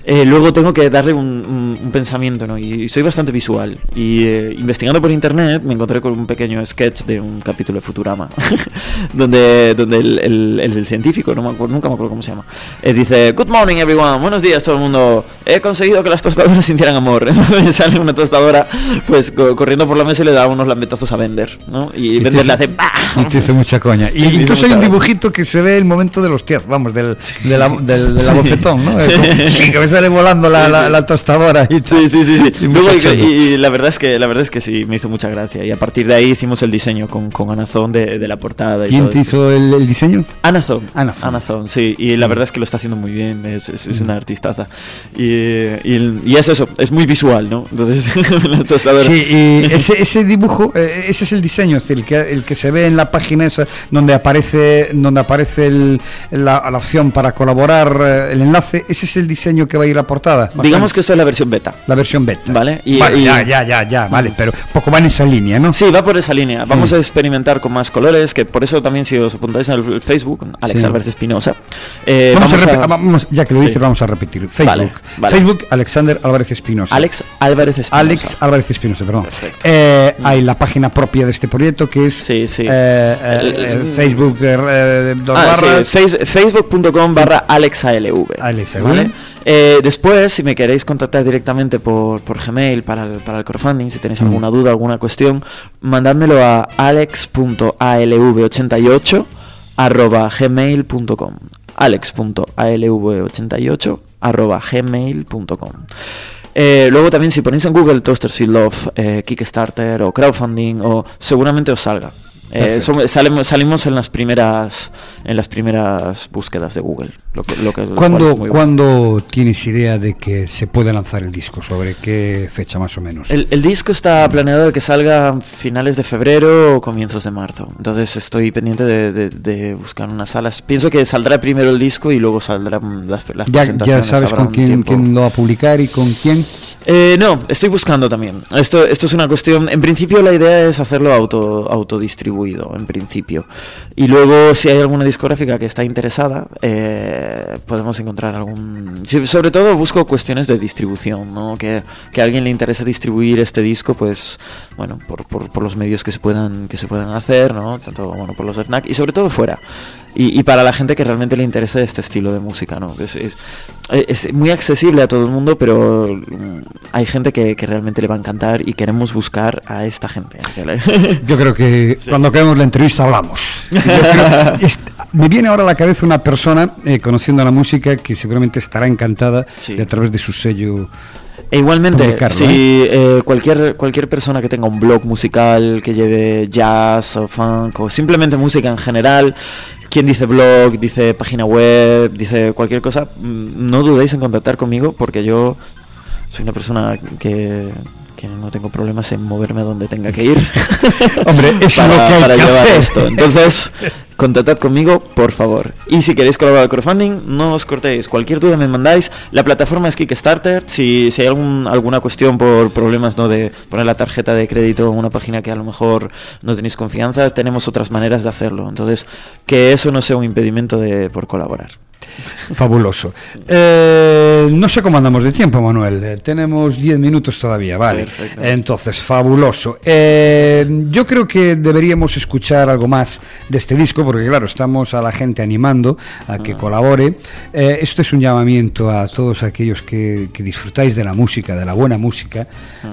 eh, 0.05 0.23
luego 0.23 0.53
tengo 0.53 0.73
que 0.73 0.89
darle 0.89 1.11
un, 1.11 1.25
un- 1.27 1.79
un 1.83 1.91
pensamiento, 1.91 2.47
¿no? 2.47 2.57
Y, 2.57 2.87
soy 2.87 3.03
bastante 3.03 3.33
visual. 3.33 3.77
Y 3.93 4.23
eh, 4.23 4.55
investigando 4.57 5.01
por 5.01 5.11
internet 5.11 5.61
me 5.61 5.73
encontré 5.73 5.99
con 5.99 6.13
un 6.13 6.25
pequeño 6.25 6.65
sketch 6.65 7.03
de 7.03 7.19
un 7.19 7.41
capítulo 7.41 7.75
de 7.75 7.81
Futurama, 7.81 8.29
donde, 9.13 9.75
donde 9.75 9.97
el, 9.97 10.19
el- 10.19 10.59
el- 10.61 10.77
el 10.77 10.85
científico, 10.85 11.35
no 11.35 11.41
me 11.41 11.49
acuerdo, 11.49 11.73
nunca 11.73 11.89
me 11.89 11.95
acuerdo 11.95 12.11
cómo 12.11 12.21
se 12.21 12.31
llama, 12.31 12.45
eh, 12.81 12.93
dice, 12.93 13.33
Good 13.33 13.47
morning 13.49 13.75
everyone, 13.75 14.19
buenos 14.21 14.41
días 14.41 14.63
todo 14.63 14.75
el 14.75 14.81
mundo, 14.83 15.25
he 15.45 15.59
conseguido 15.59 16.01
que 16.01 16.09
las 16.09 16.21
tostadoras 16.21 16.63
sintieran 16.65 16.95
amor. 16.95 17.27
Entonces 17.27 17.75
sale 17.75 17.99
una 17.99 18.15
tostadora 18.15 18.67
pues 19.05 19.31
co- 19.31 19.55
corriendo 19.65 19.87
por 19.87 19.97
la 19.97 20.03
mesa 20.03 20.21
y 20.21 20.25
le 20.27 20.31
da 20.31 20.45
unos 20.45 20.67
lambetazos 20.67 21.11
a 21.11 21.15
Bender, 21.17 21.57
¿no? 21.67 21.91
Y, 21.95 22.19
Bender 22.19 22.45
le 22.45 22.53
hace... 22.53 22.67
¡bah! 22.67 22.91
Y 23.19 23.25
te 23.25 23.39
hizo 23.39 23.55
mucha 23.55 23.79
coña. 23.79 24.11
Y 24.13 24.25
Y 24.25 24.41
incluso 24.41 24.67
hay 24.67 24.73
un 24.73 24.79
dibujito 24.81 25.31
que 25.33 25.43
se 25.43 25.59
ve 25.63 25.75
el 25.77 25.85
momento 25.85 26.21
de 26.21 26.29
los 26.29 26.45
tiaz, 26.45 26.67
vamos, 26.67 26.93
del, 26.93 27.17
de 27.45 27.57
la, 27.57 27.67
del, 27.69 28.15
de 28.15 28.23
la 28.23 28.31
Sí. 28.31 28.31
bofetón, 28.35 28.85
¿no? 28.85 28.91
Como- 28.91 29.01
que 29.71 29.79
me 29.79 29.87
sale 29.87 30.07
volando 30.09 30.49
la, 30.49 30.65
Sí, 30.67 30.71
la, 30.71 30.85
sí. 30.85 30.91
la 30.91 31.05
tostadora 31.05 31.67
y. 31.67 31.81
Sí, 31.83 32.07
sí, 32.09 32.23
sí, 32.23 32.37
sí. 32.37 32.53
Y 32.61 32.67
Luego, 32.67 32.89
y, 32.93 33.17
y 33.17 33.57
la 33.57 33.69
verdad 33.69 33.89
es 33.89 33.97
que 33.97 34.19
la 34.19 34.27
verdad 34.27 34.43
es 34.43 34.51
que 34.51 34.61
sí, 34.61 34.85
me 34.85 34.97
hizo 34.97 35.09
mucha 35.09 35.29
gracia. 35.29 35.65
Y 35.65 35.71
a 35.71 35.77
partir 35.79 36.05
de 36.07 36.13
ahí 36.13 36.25
hicimos 36.31 36.61
el 36.61 36.69
diseño 36.69 37.07
con, 37.07 37.31
con 37.31 37.49
Anazón 37.49 37.91
de, 37.91 38.19
de 38.19 38.27
la 38.27 38.37
portada. 38.37 38.85
Y 38.85 38.89
¿Quién 38.89 39.03
todo 39.05 39.13
te 39.13 39.19
hizo 39.19 39.51
el, 39.51 39.73
el 39.73 39.87
diseño? 39.87 40.23
Anazón. 40.43 40.83
Anazón. 40.93 41.29
Anazón, 41.29 41.69
sí. 41.69 41.95
Y 41.97 42.15
la 42.17 42.27
verdad 42.27 42.43
es 42.43 42.51
que 42.51 42.59
lo 42.59 42.65
está 42.65 42.77
haciendo 42.77 42.97
muy 42.97 43.11
bien. 43.11 43.45
Es, 43.47 43.69
es, 43.69 43.87
es 43.87 44.01
una 44.01 44.13
artistaza. 44.13 44.67
Y, 45.17 45.23
y, 45.23 46.21
y 46.25 46.35
es 46.37 46.49
eso, 46.49 46.69
es 46.77 46.91
muy 46.91 47.05
visual, 47.07 47.49
¿no? 47.49 47.65
Entonces, 47.71 48.09
la 48.47 48.63
tostadora. 48.63 49.05
Sí, 49.05 49.25
y 49.29 49.54
ese, 49.71 50.01
ese 50.01 50.23
dibujo, 50.23 50.71
eh, 50.75 51.05
ese 51.07 51.23
es 51.25 51.31
el 51.31 51.41
diseño, 51.41 51.77
es 51.77 51.83
decir, 51.83 51.97
el 51.99 52.05
que, 52.05 52.31
el 52.31 52.43
que 52.43 52.55
se 52.55 52.71
ve 52.71 52.85
en 52.87 52.95
la 52.97 53.09
página 53.11 53.45
esa 53.45 53.65
donde 53.91 54.13
aparece, 54.13 54.89
donde 54.93 55.19
aparece 55.21 55.67
el- 55.67 56.01
la, 56.31 56.63
la 56.71 56.77
opción 56.77 57.11
para 57.11 57.33
colaborar, 57.33 57.97
eh, 58.01 58.29
el 58.33 58.41
enlace, 58.41 58.85
ese 58.87 59.05
es 59.05 59.17
el 59.17 59.27
diseño 59.27 59.67
que 59.67 59.77
va 59.77 59.83
a 59.83 59.87
ir 59.87 59.97
a 59.97 60.03
portada. 60.03 60.51
Digamos 60.61 60.93
que 60.93 60.99
esto 60.99 61.13
es 61.13 61.17
la 61.17 61.23
versión 61.23 61.49
beta. 61.49 61.73
la 61.87 61.95
versión 61.95 62.25
beta. 62.25 62.41
Vale, 62.51 62.81
y- 62.85 62.97
Vale, 62.99 63.17
y- 63.19 63.23
ya, 63.23 63.41
ya, 63.43 63.63
ya, 63.63 63.87
ya, 63.87 64.07
vale, 64.07 64.33
pero 64.37 64.51
poco 64.73 64.91
va 64.91 64.99
en 64.99 65.05
esa 65.05 65.25
línea, 65.25 65.59
¿no? 65.59 65.71
Sí, 65.73 65.89
va 65.91 66.03
por 66.03 66.17
esa 66.17 66.33
línea. 66.33 66.65
Vamos 66.65 66.89
Sí. 66.89 66.95
a 66.95 66.97
experimentar 66.97 67.59
con 67.61 67.73
más 67.73 67.91
colores, 67.91 68.33
que 68.33 68.45
por 68.45 68.63
eso 68.63 68.81
también 68.81 69.05
si 69.05 69.17
os 69.17 69.35
apuntáis 69.35 69.69
en 69.69 69.75
el 69.75 70.01
Facebook, 70.01 70.47
Alex 70.61 70.79
Sí. 70.79 70.85
Álvarez 70.85 71.07
Espinosa. 71.07 71.55
eh, 72.05 72.31
vamos, 72.35 72.51
a 72.53 72.55
vamos 72.55 72.71
repe- 72.73 72.83
a- 72.83 72.87
vamos- 72.87 73.27
ya 73.31 73.45
que 73.45 73.53
lo 73.53 73.59
Sí. 73.61 73.67
dices, 73.67 73.81
vamos 73.81 74.01
a 74.01 74.07
repetir. 74.07 74.47
Facebook, 74.49 74.65
Vale, 74.77 74.91
vale. 75.17 75.35
Facebook, 75.35 75.65
Alexander 75.69 76.19
Álvarez 76.23 76.51
Espinosa. 76.51 76.95
Alex 76.95 77.23
Álvarez 77.39 77.77
Espinosa. 77.79 77.99
Alex 77.99 78.37
Álvarez 78.39 78.71
Espinosa, 78.71 79.05
perdón. 79.05 79.25
Perfecto. 79.39 79.59
Eh, 79.63 80.15
hay 80.23 80.41
la 80.41 80.57
página 80.57 80.89
propia 80.91 81.25
de 81.25 81.31
este 81.31 81.47
proyecto 81.47 81.89
que 81.89 82.07
es 82.07 82.13
Sí, 82.15 82.47
sí. 82.47 82.65
eh, 82.69 83.17
El- 83.41 83.93
Facebook, 83.93 84.37
Ah, 85.35 85.55
sí, 85.83 86.07
facebook.com 86.25 87.13
barra 87.15 87.45
AlexALV. 87.47 88.27
ALSV. 88.39 88.81
¿vale? 88.81 89.11
Eh, 89.43 89.79
después, 89.83 90.31
si 90.33 90.43
me 90.43 90.55
queréis 90.55 90.85
contactar 90.85 91.23
directamente 91.23 91.79
por, 91.79 92.21
por 92.21 92.37
Gmail 92.43 92.83
para 92.83 93.03
el, 93.05 93.19
para 93.19 93.39
el 93.39 93.45
crowdfunding, 93.45 93.89
si 93.89 93.99
tenéis 93.99 94.21
Mm. 94.21 94.25
alguna 94.25 94.47
duda, 94.49 94.69
alguna 94.71 94.97
cuestión, 94.97 95.43
mandádmelo 95.81 96.43
a 96.43 96.67
alex.alv88 96.77 99.25
arroba 99.77 100.29
gmail.com 100.39 101.35
alex.alv88 101.75 103.99
arroba 104.21 104.61
gmail.com 104.71 105.71
Eh, 106.57 106.87
luego 106.89 107.09
también 107.09 107.31
si 107.31 107.41
ponéis 107.41 107.65
en 107.65 107.73
Google 107.73 107.99
Toasters 108.01 108.35
Feel 108.37 108.53
Love, 108.53 108.89
eh, 108.95 109.23
Kickstarter 109.25 110.01
o 110.03 110.11
crowdfunding, 110.13 110.79
o 110.81 111.05
seguramente 111.19 111.71
os 111.73 111.81
salga. 111.81 112.11
Eh, 112.51 112.79
somos- 112.79 113.11
salimos, 113.11 113.47
salimos 113.47 113.85
en 113.85 113.95
las 113.95 114.09
primeras 114.09 114.91
en 115.25 115.35
las 115.35 115.47
primeras 115.49 116.29
búsquedas 116.31 116.73
de 116.75 116.81
Google. 116.81 117.11
Lo 117.35 117.43
que, 117.43 117.55
lo 117.57 117.73
que- 117.73 117.83
¿Cuándo, 117.85 118.35
bueno. 118.35 118.51
¿Cuándo 118.51 119.21
tienes 119.29 119.65
idea 119.67 119.97
de 119.97 120.13
que 120.15 120.47
se 120.47 120.67
puede 120.67 120.93
lanzar 120.93 121.21
el 121.23 121.31
disco? 121.31 121.61
¿Sobre 121.61 121.93
qué 121.95 122.49
fecha 122.51 122.79
más 122.79 122.97
o 122.97 123.01
menos? 123.01 123.29
El, 123.29 123.47
el 123.51 123.61
disco 123.61 123.91
está 123.91 124.27
planeado 124.29 124.67
de 124.67 124.71
que 124.71 124.79
salga 124.81 125.29
a 125.29 125.41
finales 125.41 125.95
de 125.97 126.03
febrero 126.03 126.77
o 126.77 126.81
comienzos 126.81 127.25
de 127.25 127.31
marzo. 127.31 127.69
Entonces 127.77 128.15
estoy 128.15 128.51
pendiente 128.51 128.83
de, 128.85 129.11
de- 129.11 129.29
de 129.29 129.75
buscar 129.75 130.07
unas 130.09 130.29
salas. 130.29 130.61
Pienso 130.61 130.89
que 130.89 131.03
saldrá 131.05 131.41
primero 131.41 131.69
el 131.71 131.77
disco 131.79 132.11
y 132.11 132.19
luego 132.19 132.39
saldrán 132.39 133.09
las, 133.09 133.25
las 133.35 133.47
ya, 133.47 133.59
presentaciones. 133.59 134.05
ya 134.05 134.09
sabes 134.09 134.33
con 134.33 134.47
quién, 134.47 134.83
quién 134.83 135.13
lo 135.13 135.21
va 135.21 135.27
a 135.27 135.29
publicar 135.29 135.81
y 135.81 135.87
con 135.89 136.09
quién. 136.13 136.43
Eh, 136.85 137.17
no, 137.19 137.41
estoy 137.49 137.67
buscando 137.69 138.07
también. 138.07 138.43
Esto, 138.55 138.85
esto 138.85 139.07
es 139.07 139.13
una 139.13 139.27
cuestión. 139.27 139.67
En 139.69 139.81
principio, 139.81 140.21
la 140.21 140.31
idea 140.33 140.69
es 140.69 140.79
hacerlo 140.79 141.11
auto, 141.13 141.69
autodistribuido, 141.69 142.73
en 142.75 142.85
principio. 142.85 143.45
Y 143.95 144.07
luego, 144.07 144.53
si 144.55 144.69
hay 144.69 144.79
alguna 144.79 145.03
discográfica 145.03 145.57
que 145.59 145.65
está 145.65 145.83
interesada, 145.83 146.47
eh, 146.61 147.24
podemos 147.65 147.99
encontrar 147.99 148.35
algún. 148.35 149.03
Sobre 149.05 149.51
todo, 149.51 149.75
busco 149.75 150.05
cuestiones 150.05 150.47
de 150.47 150.57
distribución, 150.57 151.33
¿no? 151.33 151.57
Que, 151.57 151.83
que 152.11 152.21
a 152.21 152.23
alguien 152.23 152.43
le 152.43 152.49
interese 152.49 152.85
distribuir 152.85 153.39
este 153.39 153.61
disco, 153.61 153.93
pues, 153.93 154.39
bueno, 154.77 154.99
por, 155.07 155.25
por, 155.25 155.49
por 155.49 155.63
los 155.63 155.75
medios 155.75 156.03
que 156.03 156.11
se 156.11 156.19
puedan 156.19 156.67
que 156.67 156.77
se 156.77 156.87
puedan 156.87 157.09
hacer, 157.09 157.53
¿no? 157.53 157.79
Tanto, 157.79 158.07
bueno, 158.07 158.33
por 158.33 158.45
los 158.45 158.57
FNAC 158.57 158.89
y 158.89 158.93
sobre 158.93 159.13
todo 159.13 159.29
fuera. 159.29 159.59
Y, 160.15 160.39
y 160.39 160.43
para 160.43 160.63
la 160.63 160.71
gente 160.71 160.95
que 160.95 161.03
realmente 161.03 161.35
le 161.35 161.43
interese 161.43 161.83
este 161.83 161.99
estilo 162.01 162.31
de 162.31 162.39
música, 162.39 162.79
¿no? 162.79 162.95
Es, 162.99 163.15
es, 163.17 163.37
es 163.91 164.33
muy 164.33 164.49
accesible 164.49 165.01
a 165.01 165.07
todo 165.09 165.25
el 165.25 165.29
mundo, 165.29 165.57
pero 165.57 166.07
mm, 166.15 166.59
hay 166.93 167.05
gente 167.05 167.33
que, 167.33 167.55
que 167.57 167.65
realmente 167.65 168.01
le 168.01 168.07
va 168.07 168.15
a 168.15 168.17
encantar 168.17 168.67
y 168.67 168.73
queremos 168.73 169.13
buscar 169.13 169.61
a 169.67 169.85
esta 169.85 170.07
gente. 170.07 170.39
Yo 171.27 171.37
creo 171.37 171.53
que 171.53 171.99
cuando 172.07 172.29
acabemos 172.29 172.57
la 172.57 172.63
entrevista 172.63 173.03
hablamos. 173.03 173.41
Yo 173.71 173.81
creo- 173.81 174.55
es- 174.61 174.79
me 175.11 175.27
viene 175.29 175.47
ahora 175.49 175.63
a 175.63 175.65
la 175.65 175.75
cabeza 175.75 176.05
una 176.05 176.17
persona 176.19 176.71
eh, 176.85 176.99
conociendo 176.99 177.43
la 177.43 177.51
música 177.51 177.95
que 177.97 178.15
seguramente 178.15 178.59
estará 178.59 178.87
encantada 178.87 179.45
Sí. 179.59 179.75
de 179.75 179.83
a 179.83 179.85
través 179.85 180.11
de 180.11 180.17
su 180.17 180.31
sello. 180.33 180.89
E 181.51 181.59
igualmente, 181.59 182.17
si 182.29 182.85
eh, 182.89 183.21
cualquier, 183.23 183.75
cualquier 183.75 184.09
persona 184.09 184.41
que 184.41 184.49
tenga 184.49 184.67
un 184.67 184.79
blog 184.79 185.05
musical, 185.05 185.81
que 185.83 185.93
lleve 185.93 186.47
jazz 186.49 187.17
o 187.17 187.27
funk 187.27 187.79
o 187.79 187.89
simplemente 187.89 188.35
música 188.35 188.69
en 188.69 188.77
general, 188.77 189.35
quien 189.89 190.05
dice 190.05 190.25
blog, 190.25 190.79
dice 190.79 191.13
página 191.13 191.45
web, 191.45 192.11
dice 192.11 192.53
cualquier 192.53 192.81
cosa, 192.81 193.05
mm, 193.05 193.67
no 193.69 193.83
dudéis 193.83 194.13
en 194.13 194.19
contactar 194.19 194.57
conmigo 194.57 194.93
porque 194.93 195.23
yo 195.23 195.55
soy 196.29 196.43
una 196.43 196.53
persona 196.53 196.99
que, 197.19 197.69
que 198.15 198.27
no 198.27 198.51
tengo 198.51 198.69
problemas 198.69 199.11
en 199.11 199.23
moverme 199.23 199.61
a 199.61 199.63
donde 199.63 199.87
tenga 199.87 200.11
que 200.11 200.23
ir. 200.23 200.51
Hombre, 201.25 201.55
es 201.61 201.77
lo 201.77 201.87
que 201.87 201.93
hay 201.93 202.21
para 202.21 202.35
que 202.35 202.41
llevar 202.41 202.63
hacer. 202.63 202.79
esto. 202.79 203.07
Entonces, 203.07 203.71
contactad 204.15 204.57
conmigo, 204.57 204.99
por 204.99 205.31
favor. 205.31 205.73
Y 205.87 206.01
si 206.01 206.15
queréis 206.15 206.37
colaborar 206.37 206.63
al 206.63 206.69
crowdfunding, 206.69 207.21
no 207.27 207.53
os 207.53 207.65
cortéis. 207.65 208.07
Cualquier 208.07 208.39
duda 208.39 208.57
me 208.57 208.67
mandáis. 208.67 209.11
La 209.31 209.43
plataforma 209.43 209.87
es 209.87 209.95
Kickstarter. 209.95 210.63
Si, 210.67 211.09
hay 211.17 211.27
algún, 211.27 211.67
alguna 211.67 211.99
cuestión 211.99 212.37
por 212.37 212.71
problemas 212.71 213.17
¿no? 213.17 213.27
de 213.27 213.51
poner 213.69 213.85
la 213.85 213.95
tarjeta 213.95 214.33
de 214.33 214.47
crédito 214.47 214.91
en 214.91 214.97
una 214.97 215.09
página 215.09 215.41
que 215.41 215.51
a 215.51 215.55
lo 215.55 215.63
mejor 215.63 216.11
no 216.41 216.55
tenéis 216.55 216.75
confianza, 216.75 217.29
tenemos 217.31 217.67
otras 217.67 217.91
maneras 217.91 218.23
de 218.23 218.29
hacerlo. 218.29 218.69
Entonces, 218.69 219.05
que 219.45 219.73
eso 219.73 219.91
no 219.91 220.01
sea 220.01 220.17
un 220.17 220.23
impedimento 220.23 220.79
de, 220.79 221.09
por 221.09 221.27
colaborar. 221.27 221.71
Fabuloso. 222.53 223.13
Eh, 223.47 224.47
no 224.51 224.69
sé 224.69 224.81
cómo 224.81 224.97
andamos 224.97 225.23
de 225.23 225.31
tiempo, 225.31 225.61
Manuel. 225.61 226.03
Eh, 226.03 226.17
tenemos 226.17 226.77
10 226.77 226.99
minutos 226.99 227.39
todavía, 227.39 227.77
vale. 227.77 228.03
Perfecto. 228.03 228.43
Entonces, 228.43 228.99
fabuloso. 228.99 229.79
Eh, 229.83 230.65
yo 230.89 231.05
creo 231.05 231.27
que 231.27 231.55
deberíamos 231.55 232.15
escuchar 232.17 232.69
algo 232.69 232.87
más 232.87 233.21
de 233.49 233.57
este 233.57 233.75
disco, 233.75 234.03
porque 234.03 234.27
claro, 234.27 234.45
estamos 234.45 234.93
a 234.93 235.01
la 235.01 235.11
gente 235.11 235.41
animando 235.41 235.97
a 236.27 236.39
que 236.39 236.55
colabore. 236.55 237.17
Eh, 237.53 237.79
esto 237.81 238.01
es 238.01 238.13
un 238.13 238.19
llamamiento 238.19 238.89
a 238.89 239.07
todos 239.07 239.43
aquellos 239.43 239.81
que, 239.81 240.29
que 240.31 240.43
disfrutáis 240.43 240.95
de 240.95 241.03
la 241.03 241.13
música, 241.13 241.55
de 241.55 241.65
la 241.65 241.73
buena 241.73 241.97
música. 241.97 242.47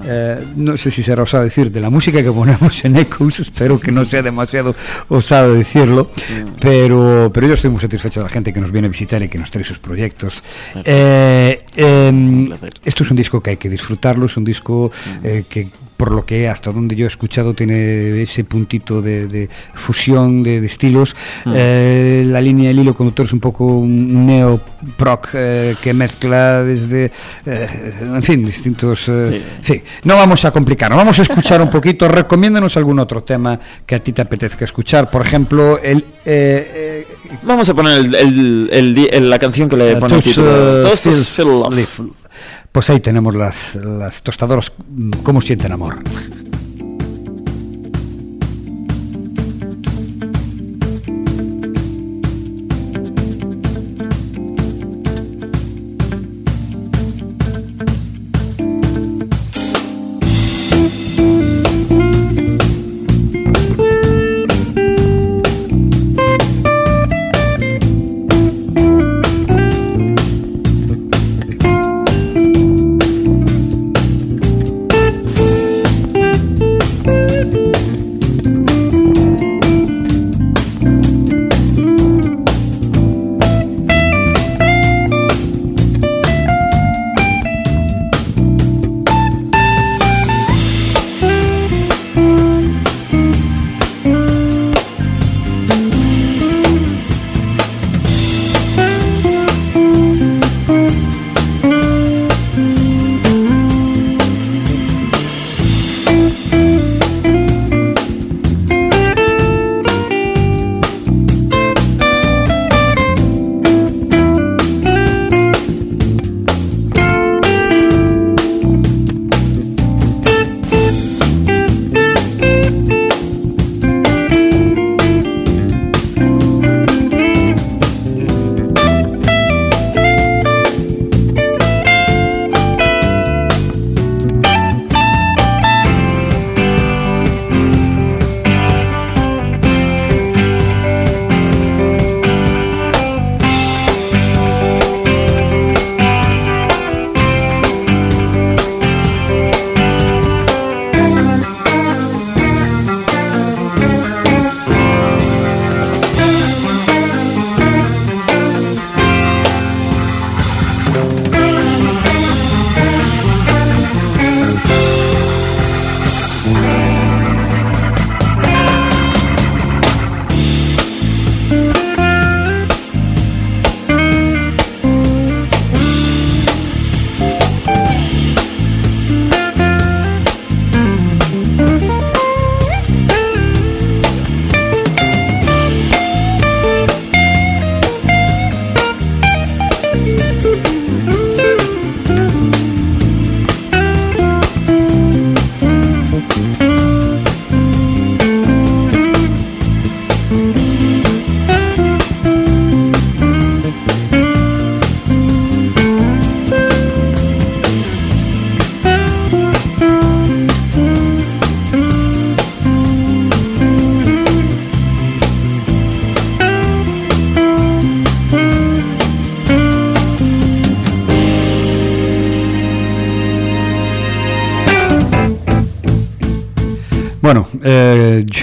Eh, 0.05 0.43
no 0.55 0.77
sé 0.77 0.91
si 0.91 1.03
será 1.03 1.23
osado 1.23 1.43
decir 1.43 1.71
de 1.71 1.79
la 1.79 1.89
música 1.89 2.21
que 2.23 2.31
ponemos 2.31 2.83
en 2.85 2.95
Ecos, 2.97 3.39
espero 3.39 3.79
que 3.79 3.91
no 3.91 4.05
sea 4.05 4.21
demasiado 4.21 4.75
osado 5.09 5.53
decirlo, 5.53 6.09
pero, 6.59 7.31
pero 7.33 7.47
yo 7.47 7.53
estoy 7.53 7.69
muy 7.69 7.79
satisfecho 7.79 8.19
de 8.19 8.25
la 8.25 8.29
gente 8.29 8.51
que 8.53 8.59
nos 8.59 8.71
viene 8.71 8.87
a 8.87 8.91
visitar 8.91 9.12
y 9.21 9.29
que 9.29 9.37
nos 9.37 9.51
trae 9.51 9.63
sus 9.63 9.79
proyectos. 9.79 10.41
Eh, 10.83 11.59
em, 11.75 12.51
esto 12.83 13.03
es 13.03 13.11
un 13.11 13.17
disco 13.17 13.41
que 13.41 13.51
hay 13.51 13.57
que 13.57 13.69
disfrutarlo, 13.69 14.25
es 14.25 14.37
un 14.37 14.43
disco 14.43 14.91
eh, 15.23 15.43
que 15.47 15.67
por 16.03 16.11
lo 16.11 16.25
que 16.25 16.49
hasta 16.49 16.69
donde 16.69 16.97
yo 16.97 17.05
he 17.05 17.07
escuchado 17.07 17.53
tiene 17.53 18.21
ese 18.21 18.43
puntito 18.43 19.01
de, 19.01 19.47
fusión 19.73 20.43
de, 20.43 20.57
estilos. 20.65 21.15
Mm. 21.45 21.53
Eh, 21.55 22.23
la 22.27 22.41
línea 22.41 22.67
del 22.67 22.79
hilo 22.79 22.93
conductor 22.93 23.25
es 23.25 23.31
un 23.31 23.39
poco 23.39 23.63
un 23.63 24.25
neo-proc 24.25 25.29
eh, 25.33 25.75
que 25.81 25.93
mezcla 25.93 26.61
desde, 26.61 27.09
en 27.45 28.21
fin, 28.21 28.45
distintos... 28.45 29.09
no 30.03 30.17
vamos 30.17 30.43
a 30.43 30.51
complicarnos, 30.51 30.97
vamos 30.97 31.17
a 31.19 31.21
escuchar 31.21 31.61
un 31.61 31.69
poquito, 31.69 32.05
recomiéndanos 32.09 32.75
algún 32.75 32.99
otro 32.99 33.23
tema 33.23 33.57
que 33.85 33.95
a 33.95 33.99
ti 33.99 34.11
te 34.11 34.23
apetezca 34.23 34.65
escuchar, 34.65 35.09
por 35.09 35.21
ejemplo, 35.25 35.79
el... 35.81 36.03
vamos 37.43 37.69
a 37.69 37.73
poner 37.73 38.09
la 39.21 39.39
canción 39.39 39.69
que 39.69 39.77
le 39.77 39.95
pone 39.95 40.15
el 40.15 40.21
título. 40.21 40.81
Pues 42.73 42.89
ahí 42.89 42.99
tenemos 42.99 43.35
las, 43.35 43.75
las 43.75 44.23
tostadoras, 44.23 44.71
cómo 45.23 45.41
sienten 45.41 45.71
amor. 45.71 45.99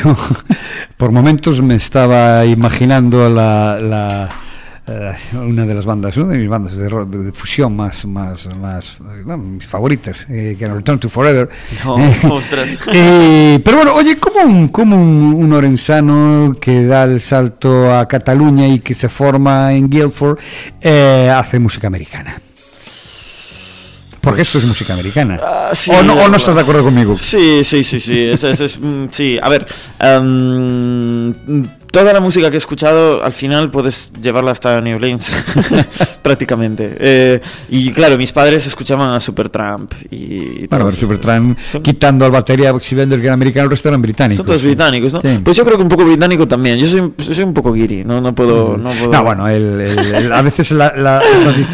por 0.96 1.12
momentos 1.12 1.61
me 1.62 1.76
estaba 1.76 2.44
imaginando 2.44 3.28
la, 3.28 4.28
eh, 4.86 5.14
una 5.34 5.66
de 5.66 5.74
las 5.74 5.84
bandas, 5.84 6.16
una 6.16 6.32
de 6.32 6.38
mis 6.38 6.48
bandas 6.48 6.76
de, 6.76 6.88
de 6.88 7.32
fusión 7.32 7.76
más, 7.76 8.05
más, 8.05 8.48
más 8.57 8.98
mis 9.36 9.66
favoritas, 9.66 10.26
eh, 10.28 10.57
que 10.59 10.64
era 10.64 10.74
Return 10.74 10.98
to 10.98 11.09
Forever. 11.09 11.48
Eh, 12.92 13.61
pero 13.64 13.76
bueno, 13.78 13.94
oye, 13.94 14.18
¿cómo 14.18 14.40
un, 14.44 14.68
como 14.68 14.96
un, 14.96 15.34
un, 15.34 15.53
orensano 15.53 16.57
que 16.61 16.84
da 16.84 17.05
el 17.05 17.20
salto 17.20 17.92
a 17.94 18.07
Cataluña 18.09 18.66
y 18.68 18.80
que 18.80 18.94
se 18.94 19.09
forma 19.09 19.72
en 19.72 19.88
Guildford 19.88 20.38
hace 20.82 21.59
música 21.59 21.86
americana? 21.86 22.40
Porque 24.21 24.43
esto 24.43 24.59
es 24.59 24.64
música 24.64 24.93
americana. 24.93 25.41
Ah, 25.43 25.73
o, 25.89 26.03
no, 26.03 26.14
¿O, 26.14 26.29
no, 26.29 26.37
estás 26.37 26.55
de 26.55 26.61
acuerdo 26.61 26.85
conmigo? 26.85 27.16
Sí, 27.16 27.64
sí, 27.64 27.83
sí, 27.83 28.01
sí. 28.01 28.18
Es, 28.29 28.45
es, 28.45 28.79
mm, 28.79 29.07
sí, 29.11 29.39
a 29.43 29.49
ver. 29.49 29.66
Um, 29.99 31.33
toda 31.91 32.12
la 32.12 32.20
música 32.20 32.51
que 32.51 32.57
he 32.57 32.59
escuchado, 32.59 33.22
al 33.22 33.32
final 33.32 33.70
puedes 33.70 34.12
llevarla 34.20 34.53
hasta 34.53 34.80
New 34.80 34.97
Orleans, 34.97 35.30
prácticamente. 36.22 36.97
Eh, 36.99 37.41
y 37.68 37.91
claro, 37.93 38.16
mis 38.16 38.32
padres 38.32 38.66
escuchaban 38.66 39.14
a 39.14 39.20
Supertramp. 39.20 39.93
Y, 40.11 40.66
bueno, 40.66 40.88
a 40.88 40.91
Supertramp, 40.91 41.59
quitando 41.82 42.24
al 42.24 42.30
batería 42.30 42.72
si 42.80 42.95
que 42.95 43.03
era 43.03 43.34
americano, 43.34 43.64
el 43.64 43.70
resto 43.70 43.88
eran 43.88 44.03
británicos. 44.03 44.38
Son 44.38 44.47
todos 44.47 44.62
británicos, 44.62 45.12
¿no? 45.12 45.20
Pues 45.43 45.57
yo 45.57 45.64
creo 45.64 45.76
que 45.76 45.82
un 45.82 45.88
poco 45.88 46.05
británico 46.05 46.47
también. 46.47 46.78
Yo 46.78 46.86
soy, 46.86 47.12
soy 47.34 47.45
un 47.45 47.55
poco 47.55 47.72
guiri, 47.72 48.05
no, 48.05 48.20
no, 48.20 48.34
puedo, 48.34 48.76
no 48.76 48.91
puedo. 48.91 49.12
No, 49.12 49.24
bueno, 49.24 49.47
a 49.47 50.43
veces 50.43 50.70
la, 50.72 51.22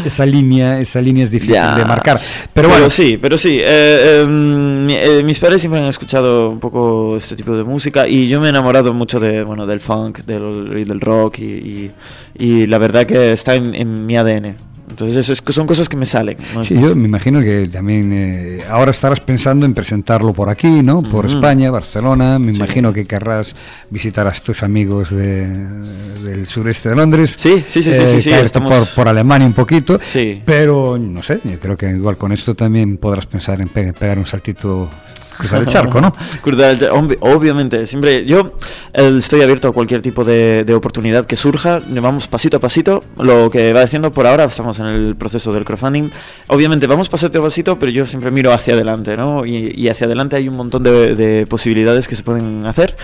esa, 0.05 0.25
línea, 0.25 0.79
esa 0.79 1.01
línea 1.01 1.25
es 1.25 1.31
difícil 1.31 1.75
de 1.75 1.85
marcar. 1.85 2.19
Pero 2.53 2.69
bueno. 2.69 2.89
sí, 2.89 3.17
pero 3.21 3.37
sí. 3.37 3.59
Eh, 3.61 4.23
em, 4.23 4.89
eh, 4.89 5.21
mis 5.23 5.39
padres 5.39 5.61
siempre 5.61 5.81
han 5.81 5.87
escuchado 5.87 6.49
un 6.49 6.59
poco 6.59 7.17
este 7.17 7.35
tipo 7.35 7.55
de 7.55 7.63
música 7.63 8.07
y 8.07 8.27
yo 8.27 8.39
me 8.39 8.47
he 8.47 8.49
enamorado 8.49 8.93
mucho 8.93 9.19
de, 9.19 9.43
bueno, 9.43 9.65
del 9.65 9.79
funk 9.81 10.06
del, 10.13 10.85
del 10.87 11.01
rock 11.01 11.39
y, 11.39 11.91
y, 12.37 12.67
la 12.67 12.77
verdad 12.77 13.05
que 13.05 13.33
está 13.33 13.55
en, 13.55 14.05
mi 14.05 14.17
ADN. 14.17 14.55
Entonces 14.89 15.29
es, 15.29 15.43
son 15.49 15.67
cosas 15.67 15.89
que 15.89 15.97
me 15.97 16.05
salen. 16.05 16.37
Sí, 16.63 16.75
yo 16.79 16.95
me 16.95 17.09
imagino 17.09 17.41
que 17.41 17.67
también 17.71 18.11
eh, 18.13 18.63
ahora 18.69 18.91
estarás 18.91 19.19
pensando 19.19 19.65
en 19.65 19.73
presentarlo 19.73 20.33
por 20.33 20.49
aquí, 20.49 20.81
¿no? 20.81 21.03
Por 21.03 21.25
España, 21.25 21.69
Barcelona. 21.69 22.39
Me 22.39 22.53
imagino 22.53 22.93
que 22.93 23.05
querrás 23.05 23.53
visitar 23.89 24.25
a 24.27 24.31
tus 24.31 24.63
amigos 24.63 25.09
de, 25.09 25.45
del 25.45 26.47
sureste 26.47 26.89
de 26.89 26.95
Londres. 26.95 27.35
Sí, 27.37 27.61
sí, 27.67 27.83
sí, 27.83 27.93
sí, 27.93 28.21
sí, 28.21 28.29
eh, 28.29 28.39
estamos... 28.39 28.73
por, 28.73 28.95
por, 28.95 29.07
Alemania 29.09 29.45
un 29.45 29.53
poquito. 29.53 29.99
Sí. 30.01 30.41
Pero 30.45 30.97
no 30.97 31.21
sé, 31.21 31.41
yo 31.43 31.59
creo 31.59 31.75
que 31.75 31.89
igual 31.89 32.15
con 32.15 32.31
esto 32.31 32.55
también 32.55 32.97
podrás 32.97 33.25
pensar 33.25 33.59
en 33.59 33.67
pegar 33.67 34.17
un 34.17 34.25
saltito 34.25 34.89
cruzar 35.39 35.61
el 35.61 35.67
charco, 35.67 36.01
¿no? 36.01 36.13
cruzar 36.41 36.71
el 36.71 36.79
charco, 36.79 37.07
obviamente, 37.21 37.85
siempre 37.85 38.25
yo 38.25 38.53
estoy 38.93 39.41
abierto 39.41 39.67
a 39.67 39.71
cualquier 39.71 40.01
tipo 40.01 40.23
de, 40.23 40.63
de, 40.65 40.73
oportunidad 40.73 41.25
que 41.25 41.37
surja, 41.37 41.81
vamos 41.87 42.27
pasito 42.27 42.57
a 42.57 42.59
pasito, 42.59 43.03
lo 43.17 43.49
que 43.49 43.73
va 43.73 43.81
diciendo 43.81 44.11
por 44.11 44.27
ahora, 44.27 44.45
estamos 44.45 44.79
en 44.79 44.87
el 44.87 45.15
proceso 45.15 45.53
del 45.53 45.65
crowdfunding, 45.65 46.09
obviamente 46.47 46.87
vamos 46.87 47.09
pasito 47.09 47.39
a 47.39 47.43
pasito, 47.43 47.79
pero 47.79 47.91
yo 47.91 48.05
siempre 48.05 48.31
miro 48.31 48.53
hacia 48.53 48.73
adelante, 48.73 49.17
¿no? 49.17 49.45
Y, 49.45 49.73
y 49.75 49.89
hacia 49.89 50.05
adelante 50.05 50.35
hay 50.35 50.47
un 50.47 50.55
montón 50.55 50.83
de, 50.83 51.15
de, 51.15 51.47
posibilidades 51.47 52.07
que 52.07 52.15
se 52.15 52.23
pueden 52.23 52.65
hacer 52.65 52.95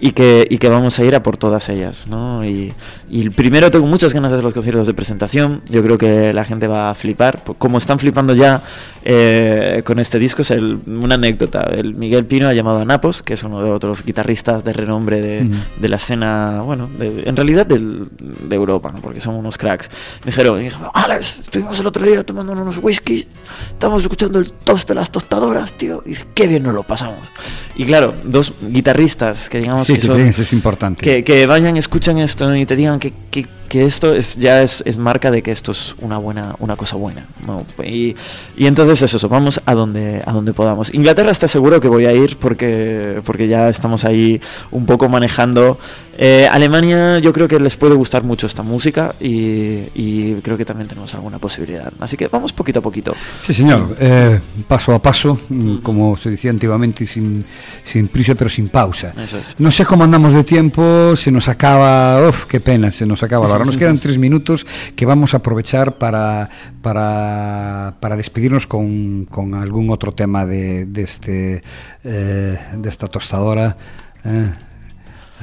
y 0.00 0.12
que, 0.12 0.46
y 0.48 0.58
que 0.58 0.68
vamos 0.68 0.98
a 0.98 1.04
ir 1.04 1.14
a 1.14 1.22
por 1.22 1.36
todas 1.36 1.68
ellas, 1.68 2.06
¿no? 2.08 2.44
Y, 2.44 2.72
y 3.10 3.28
primero 3.30 3.70
tengo 3.70 3.86
muchas 3.86 4.14
ganas 4.14 4.32
de 4.32 4.42
los 4.42 4.54
conciertos 4.54 4.86
de 4.86 4.94
presentación, 4.94 5.62
yo 5.68 5.82
creo 5.82 5.98
que 5.98 6.32
la 6.32 6.44
gente 6.44 6.66
va 6.66 6.90
a 6.90 6.94
flipar, 6.94 7.42
como 7.58 7.78
están 7.78 7.98
flipando 7.98 8.34
ya 8.34 8.62
eh, 9.04 9.82
con 9.84 9.98
este 9.98 10.18
disco, 10.18 10.42
es 10.42 10.50
una 10.50 11.14
anécdota, 11.14 11.70
Miguel 11.82 12.26
Pino 12.26 12.48
ha 12.48 12.54
llamado 12.54 12.78
a 12.78 12.84
Napos, 12.84 13.22
que 13.22 13.34
es 13.34 13.42
uno 13.42 13.62
de 13.62 13.70
otros 13.70 14.04
guitarristas 14.04 14.64
de 14.64 14.72
renombre 14.72 15.20
de, 15.20 15.44
mm. 15.44 15.80
de 15.80 15.88
la 15.88 15.96
escena, 15.96 16.62
bueno, 16.62 16.88
de, 16.98 17.24
en 17.26 17.36
realidad 17.36 17.66
del, 17.66 18.08
de 18.18 18.56
Europa, 18.56 18.92
¿no? 18.94 19.00
porque 19.00 19.20
son 19.20 19.34
unos 19.34 19.58
cracks. 19.58 19.90
Me 20.24 20.30
dijeron, 20.30 20.60
Alex, 20.94 21.40
estuvimos 21.40 21.78
el 21.80 21.86
otro 21.86 22.04
día 22.04 22.24
tomando 22.24 22.52
unos 22.52 22.78
whisky, 22.78 23.26
estamos 23.70 24.02
escuchando 24.02 24.38
el 24.38 24.52
toast 24.52 24.88
de 24.88 24.94
las 24.94 25.10
tostadoras, 25.10 25.72
tío, 25.72 26.02
y 26.06 26.14
qué 26.34 26.46
bien 26.46 26.62
nos 26.62 26.74
lo 26.74 26.82
pasamos. 26.82 27.30
Y 27.74 27.84
claro, 27.84 28.14
dos 28.24 28.52
guitarristas 28.60 29.48
que 29.48 29.58
digamos 29.58 29.86
sí, 29.86 29.94
que, 29.94 30.00
son... 30.02 30.20
es 30.20 30.52
importante. 30.52 31.02
Que, 31.02 31.24
que, 31.24 31.46
vayan, 31.46 31.76
escuchen 31.76 32.18
esto 32.18 32.46
¿no? 32.46 32.56
y 32.56 32.66
te 32.66 32.76
digan 32.76 32.98
que, 32.98 33.14
que, 33.30 33.46
que 33.68 33.84
esto 33.84 34.14
es, 34.14 34.36
ya 34.36 34.62
es, 34.62 34.82
es, 34.84 34.98
marca 34.98 35.30
de 35.30 35.42
que 35.42 35.52
esto 35.52 35.72
es 35.72 35.96
una 36.00 36.18
buena 36.18 36.54
una 36.58 36.76
cosa 36.76 36.96
buena. 36.96 37.26
¿no? 37.46 37.64
Y, 37.82 38.14
y, 38.56 38.66
entonces 38.66 39.02
es 39.02 39.14
eso, 39.14 39.28
vamos 39.28 39.60
a 39.64 39.74
donde, 39.74 40.22
a 40.26 40.32
donde 40.32 40.52
podamos. 40.52 40.92
Inglaterra 40.92 41.30
está 41.30 41.48
seguro 41.48 41.71
que 41.80 41.88
voy 41.88 42.06
a 42.06 42.12
ir 42.12 42.36
porque, 42.38 43.20
porque 43.24 43.48
ya 43.48 43.68
estamos 43.68 44.04
ahí 44.04 44.40
un 44.70 44.86
poco 44.86 45.08
manejando. 45.08 45.78
Eh, 46.18 46.46
Alemania 46.50 47.18
yo 47.20 47.32
creo 47.32 47.48
que 47.48 47.58
les 47.58 47.76
puede 47.76 47.94
gustar 47.94 48.22
mucho 48.22 48.46
esta 48.46 48.62
música 48.62 49.14
y, 49.18 49.84
y, 49.94 50.34
creo 50.42 50.58
que 50.58 50.64
también 50.64 50.86
tenemos 50.86 51.14
alguna 51.14 51.38
posibilidad. 51.38 51.90
Así 52.00 52.16
que 52.18 52.28
vamos 52.28 52.52
poquito 52.52 52.80
a 52.80 52.82
poquito. 52.82 53.14
Sí, 53.40 53.54
señor, 53.54 53.96
eh, 53.98 54.38
paso 54.68 54.94
a 54.94 55.00
paso, 55.00 55.38
como 55.82 56.16
se 56.18 56.30
decía 56.30 56.50
antiguamente, 56.50 57.06
sin, 57.06 57.44
sin 57.84 58.08
prisa 58.08 58.34
pero 58.34 58.50
sin 58.50 58.68
pausa. 58.68 59.12
Eso 59.22 59.38
es. 59.38 59.56
No 59.58 59.70
sé 59.70 59.86
cómo 59.86 60.04
andamos 60.04 60.34
de 60.34 60.44
tiempo, 60.44 61.16
se 61.16 61.30
nos 61.30 61.48
acaba, 61.48 62.28
uf, 62.28 62.44
qué 62.44 62.60
pena, 62.60 62.90
se 62.90 63.06
nos 63.06 63.22
acaba 63.22 63.48
la 63.48 63.54
hora. 63.54 63.64
Nos 63.64 63.78
quedan 63.78 63.98
tres 64.02 64.18
minutos 64.18 64.66
que 64.94 65.06
vamos 65.06 65.32
a 65.32 65.38
aprovechar 65.38 65.96
para, 65.96 66.50
para, 66.82 67.94
para 68.00 68.16
despedirnos 68.16 68.66
con, 68.66 69.26
con, 69.30 69.54
algún 69.54 69.90
otro 69.90 70.12
tema 70.12 70.44
de, 70.44 70.84
de 70.84 71.02
este, 71.02 71.61
eh, 72.04 72.58
de 72.74 72.88
esta 72.88 73.08
tostadora. 73.08 73.76
Eh, 74.24 74.52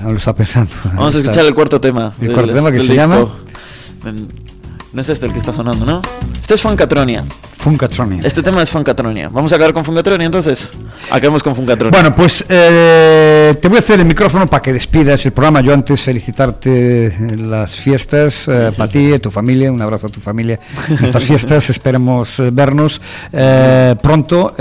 no 0.01 0.11
lo 0.11 0.17
está 0.17 0.33
pensando. 0.33 0.71
Vamos 0.85 1.15
a 1.15 1.19
escuchar 1.19 1.45
el 1.45 1.53
cuarto 1.53 1.79
tema. 1.81 2.13
El 2.19 2.27
del, 2.27 2.35
cuarto 2.35 2.53
tema 2.53 2.71
que 2.71 2.79
se 2.79 2.93
disco. 2.93 2.97
llama. 2.97 3.27
No 4.91 5.01
es 5.01 5.09
este 5.09 5.27
el 5.27 5.33
que 5.33 5.39
está 5.39 5.53
sonando, 5.53 5.85
¿no? 5.85 6.01
Este 6.41 6.55
es 6.55 6.61
Funkatronia. 6.63 7.23
Funkatronia. 7.59 8.21
Este 8.23 8.41
tema 8.41 8.63
es 8.63 8.71
Funkatronia. 8.71 9.29
Vamos 9.29 9.53
a 9.53 9.57
acabar 9.57 9.71
con 9.71 9.85
Funkatronia 9.85 10.25
entonces. 10.25 10.71
Acabemos 11.11 11.43
con 11.43 11.55
Funkatronia. 11.55 11.91
Bueno, 11.91 12.15
pues 12.15 12.43
eh, 12.49 13.55
te 13.61 13.67
voy 13.67 13.77
a 13.77 13.79
hacer 13.79 13.99
el 13.99 14.07
micrófono 14.07 14.47
para 14.47 14.63
que 14.63 14.73
despidas 14.73 15.23
el 15.27 15.31
programa. 15.33 15.61
Yo 15.61 15.73
antes 15.73 16.01
felicitarte 16.01 17.13
las 17.37 17.75
fiestas, 17.75 18.47
eh, 18.47 18.69
sí, 18.71 18.77
para 18.77 18.87
sí, 18.87 18.99
ti, 18.99 19.13
sí. 19.13 19.19
tu 19.19 19.29
familia. 19.29 19.71
Un 19.71 19.81
abrazo 19.81 20.07
a 20.07 20.09
tu 20.09 20.21
familia 20.21 20.59
en 20.87 21.05
estas 21.05 21.23
fiestas. 21.23 21.69
Esperemos 21.69 22.39
eh, 22.39 22.49
vernos 22.51 22.99
eh, 23.31 23.95
pronto. 24.01 24.55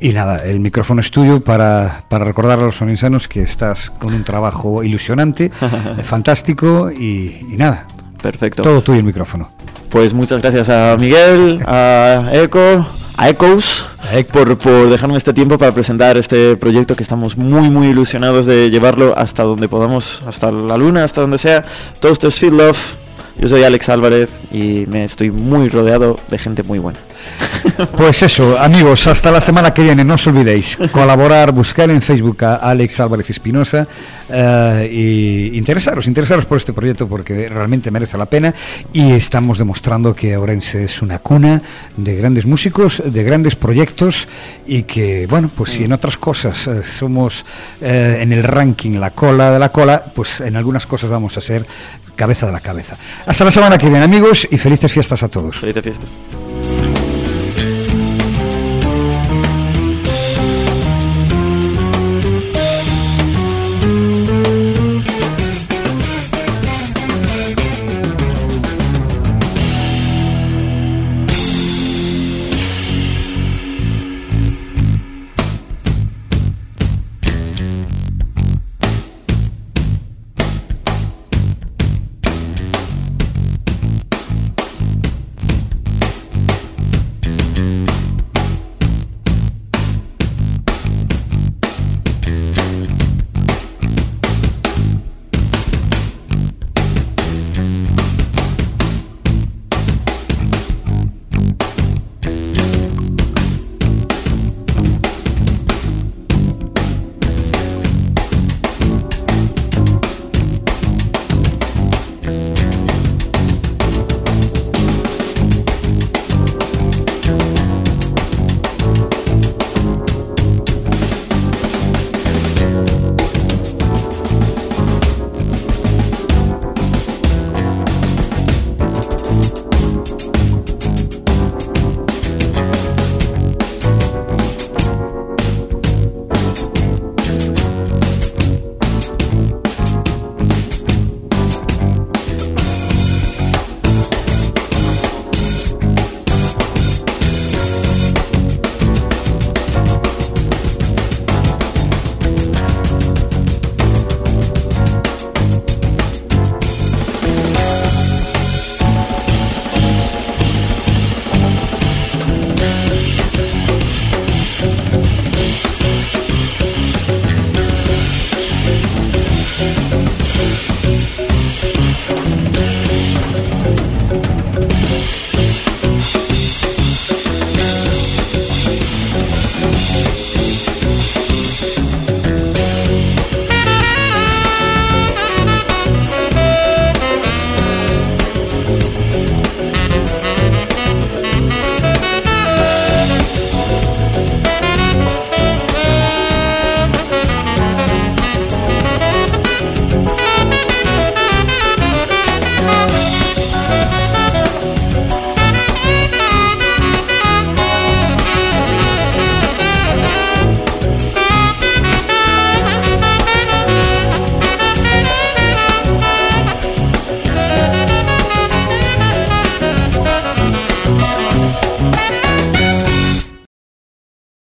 y 0.00 0.08
nada, 0.12 0.44
el 0.44 0.58
micrófono 0.58 1.00
es 1.00 1.12
tuyo 1.12 1.40
para, 1.40 2.04
para 2.08 2.24
recordar 2.24 2.58
a 2.58 2.62
los 2.62 2.76
soninsanos 2.76 3.28
que 3.28 3.42
estás 3.42 3.90
con 3.90 4.14
un 4.14 4.24
trabajo 4.24 4.82
ilusionante, 4.82 5.52
fantástico 6.04 6.90
y, 6.90 7.46
y 7.52 7.56
nada. 7.56 7.86
Perfecto. 8.24 8.62
Todo 8.62 8.80
tuyo 8.80 9.00
el 9.00 9.04
micrófono. 9.04 9.50
Pues 9.90 10.14
muchas 10.14 10.40
gracias 10.40 10.70
a 10.70 10.96
Miguel, 10.98 11.62
a 11.66 12.30
Eco, 12.32 12.86
a 13.18 13.28
Ecos, 13.28 13.86
por, 14.32 14.56
por 14.56 14.88
dejarme 14.88 15.18
este 15.18 15.34
tiempo 15.34 15.58
para 15.58 15.72
presentar 15.72 16.16
este 16.16 16.56
proyecto 16.56 16.96
que 16.96 17.02
estamos 17.02 17.36
muy, 17.36 17.68
muy 17.68 17.88
ilusionados 17.88 18.46
de 18.46 18.70
llevarlo 18.70 19.12
hasta 19.14 19.42
donde 19.42 19.68
podamos, 19.68 20.22
hasta 20.26 20.50
la 20.50 20.78
luna, 20.78 21.04
hasta 21.04 21.20
donde 21.20 21.36
sea. 21.36 21.66
Toasters 22.00 22.38
Feel 22.38 22.56
Love. 22.56 22.96
Yo 23.38 23.46
soy 23.46 23.62
Alex 23.62 23.90
Álvarez 23.90 24.40
y 24.50 24.86
me 24.88 25.04
estoy 25.04 25.30
muy 25.30 25.68
rodeado 25.68 26.18
de 26.28 26.38
gente 26.38 26.62
muy 26.62 26.78
buena. 26.78 27.00
Pues 27.96 28.22
eso, 28.22 28.58
amigos, 28.58 29.06
hasta 29.06 29.30
la 29.30 29.40
semana 29.40 29.72
que 29.72 29.82
viene, 29.82 30.04
no 30.04 30.14
os 30.14 30.26
olvidéis, 30.26 30.76
colaborar, 30.92 31.52
buscar 31.52 31.90
en 31.90 32.02
Facebook 32.02 32.44
a 32.44 32.56
Alex 32.56 33.00
Álvarez 33.00 33.30
Espinosa 33.30 33.86
eh, 34.28 34.88
y 34.90 35.56
interesaros, 35.56 36.06
interesaros 36.06 36.46
por 36.46 36.58
este 36.58 36.72
proyecto 36.72 37.08
porque 37.08 37.48
realmente 37.48 37.90
merece 37.90 38.18
la 38.18 38.26
pena 38.26 38.54
y 38.92 39.12
estamos 39.12 39.58
demostrando 39.58 40.14
que 40.14 40.36
Ourense 40.36 40.84
es 40.84 41.02
una 41.02 41.18
cuna 41.18 41.62
de 41.96 42.16
grandes 42.16 42.46
músicos, 42.46 43.02
de 43.04 43.22
grandes 43.24 43.56
proyectos 43.56 44.28
y 44.66 44.82
que, 44.84 45.26
bueno, 45.26 45.50
pues 45.54 45.70
si 45.70 45.84
en 45.84 45.92
otras 45.92 46.16
cosas 46.16 46.66
eh, 46.66 46.82
somos 46.84 47.44
eh, 47.80 48.18
en 48.20 48.32
el 48.32 48.44
ranking 48.44 48.98
la 48.98 49.10
cola 49.10 49.50
de 49.50 49.58
la 49.58 49.70
cola, 49.70 50.04
pues 50.14 50.40
en 50.40 50.56
algunas 50.56 50.86
cosas 50.86 51.10
vamos 51.10 51.36
a 51.36 51.40
ser 51.40 51.66
cabeza 52.16 52.46
de 52.46 52.52
la 52.52 52.60
cabeza. 52.60 52.96
Hasta 53.26 53.44
la 53.44 53.50
semana 53.50 53.78
que 53.78 53.88
viene, 53.88 54.04
amigos, 54.04 54.46
y 54.50 54.58
felices 54.58 54.92
fiestas 54.92 55.22
a 55.22 55.28
todos. 55.28 55.56
Felices 55.56 55.82
fiestas. 55.82 56.10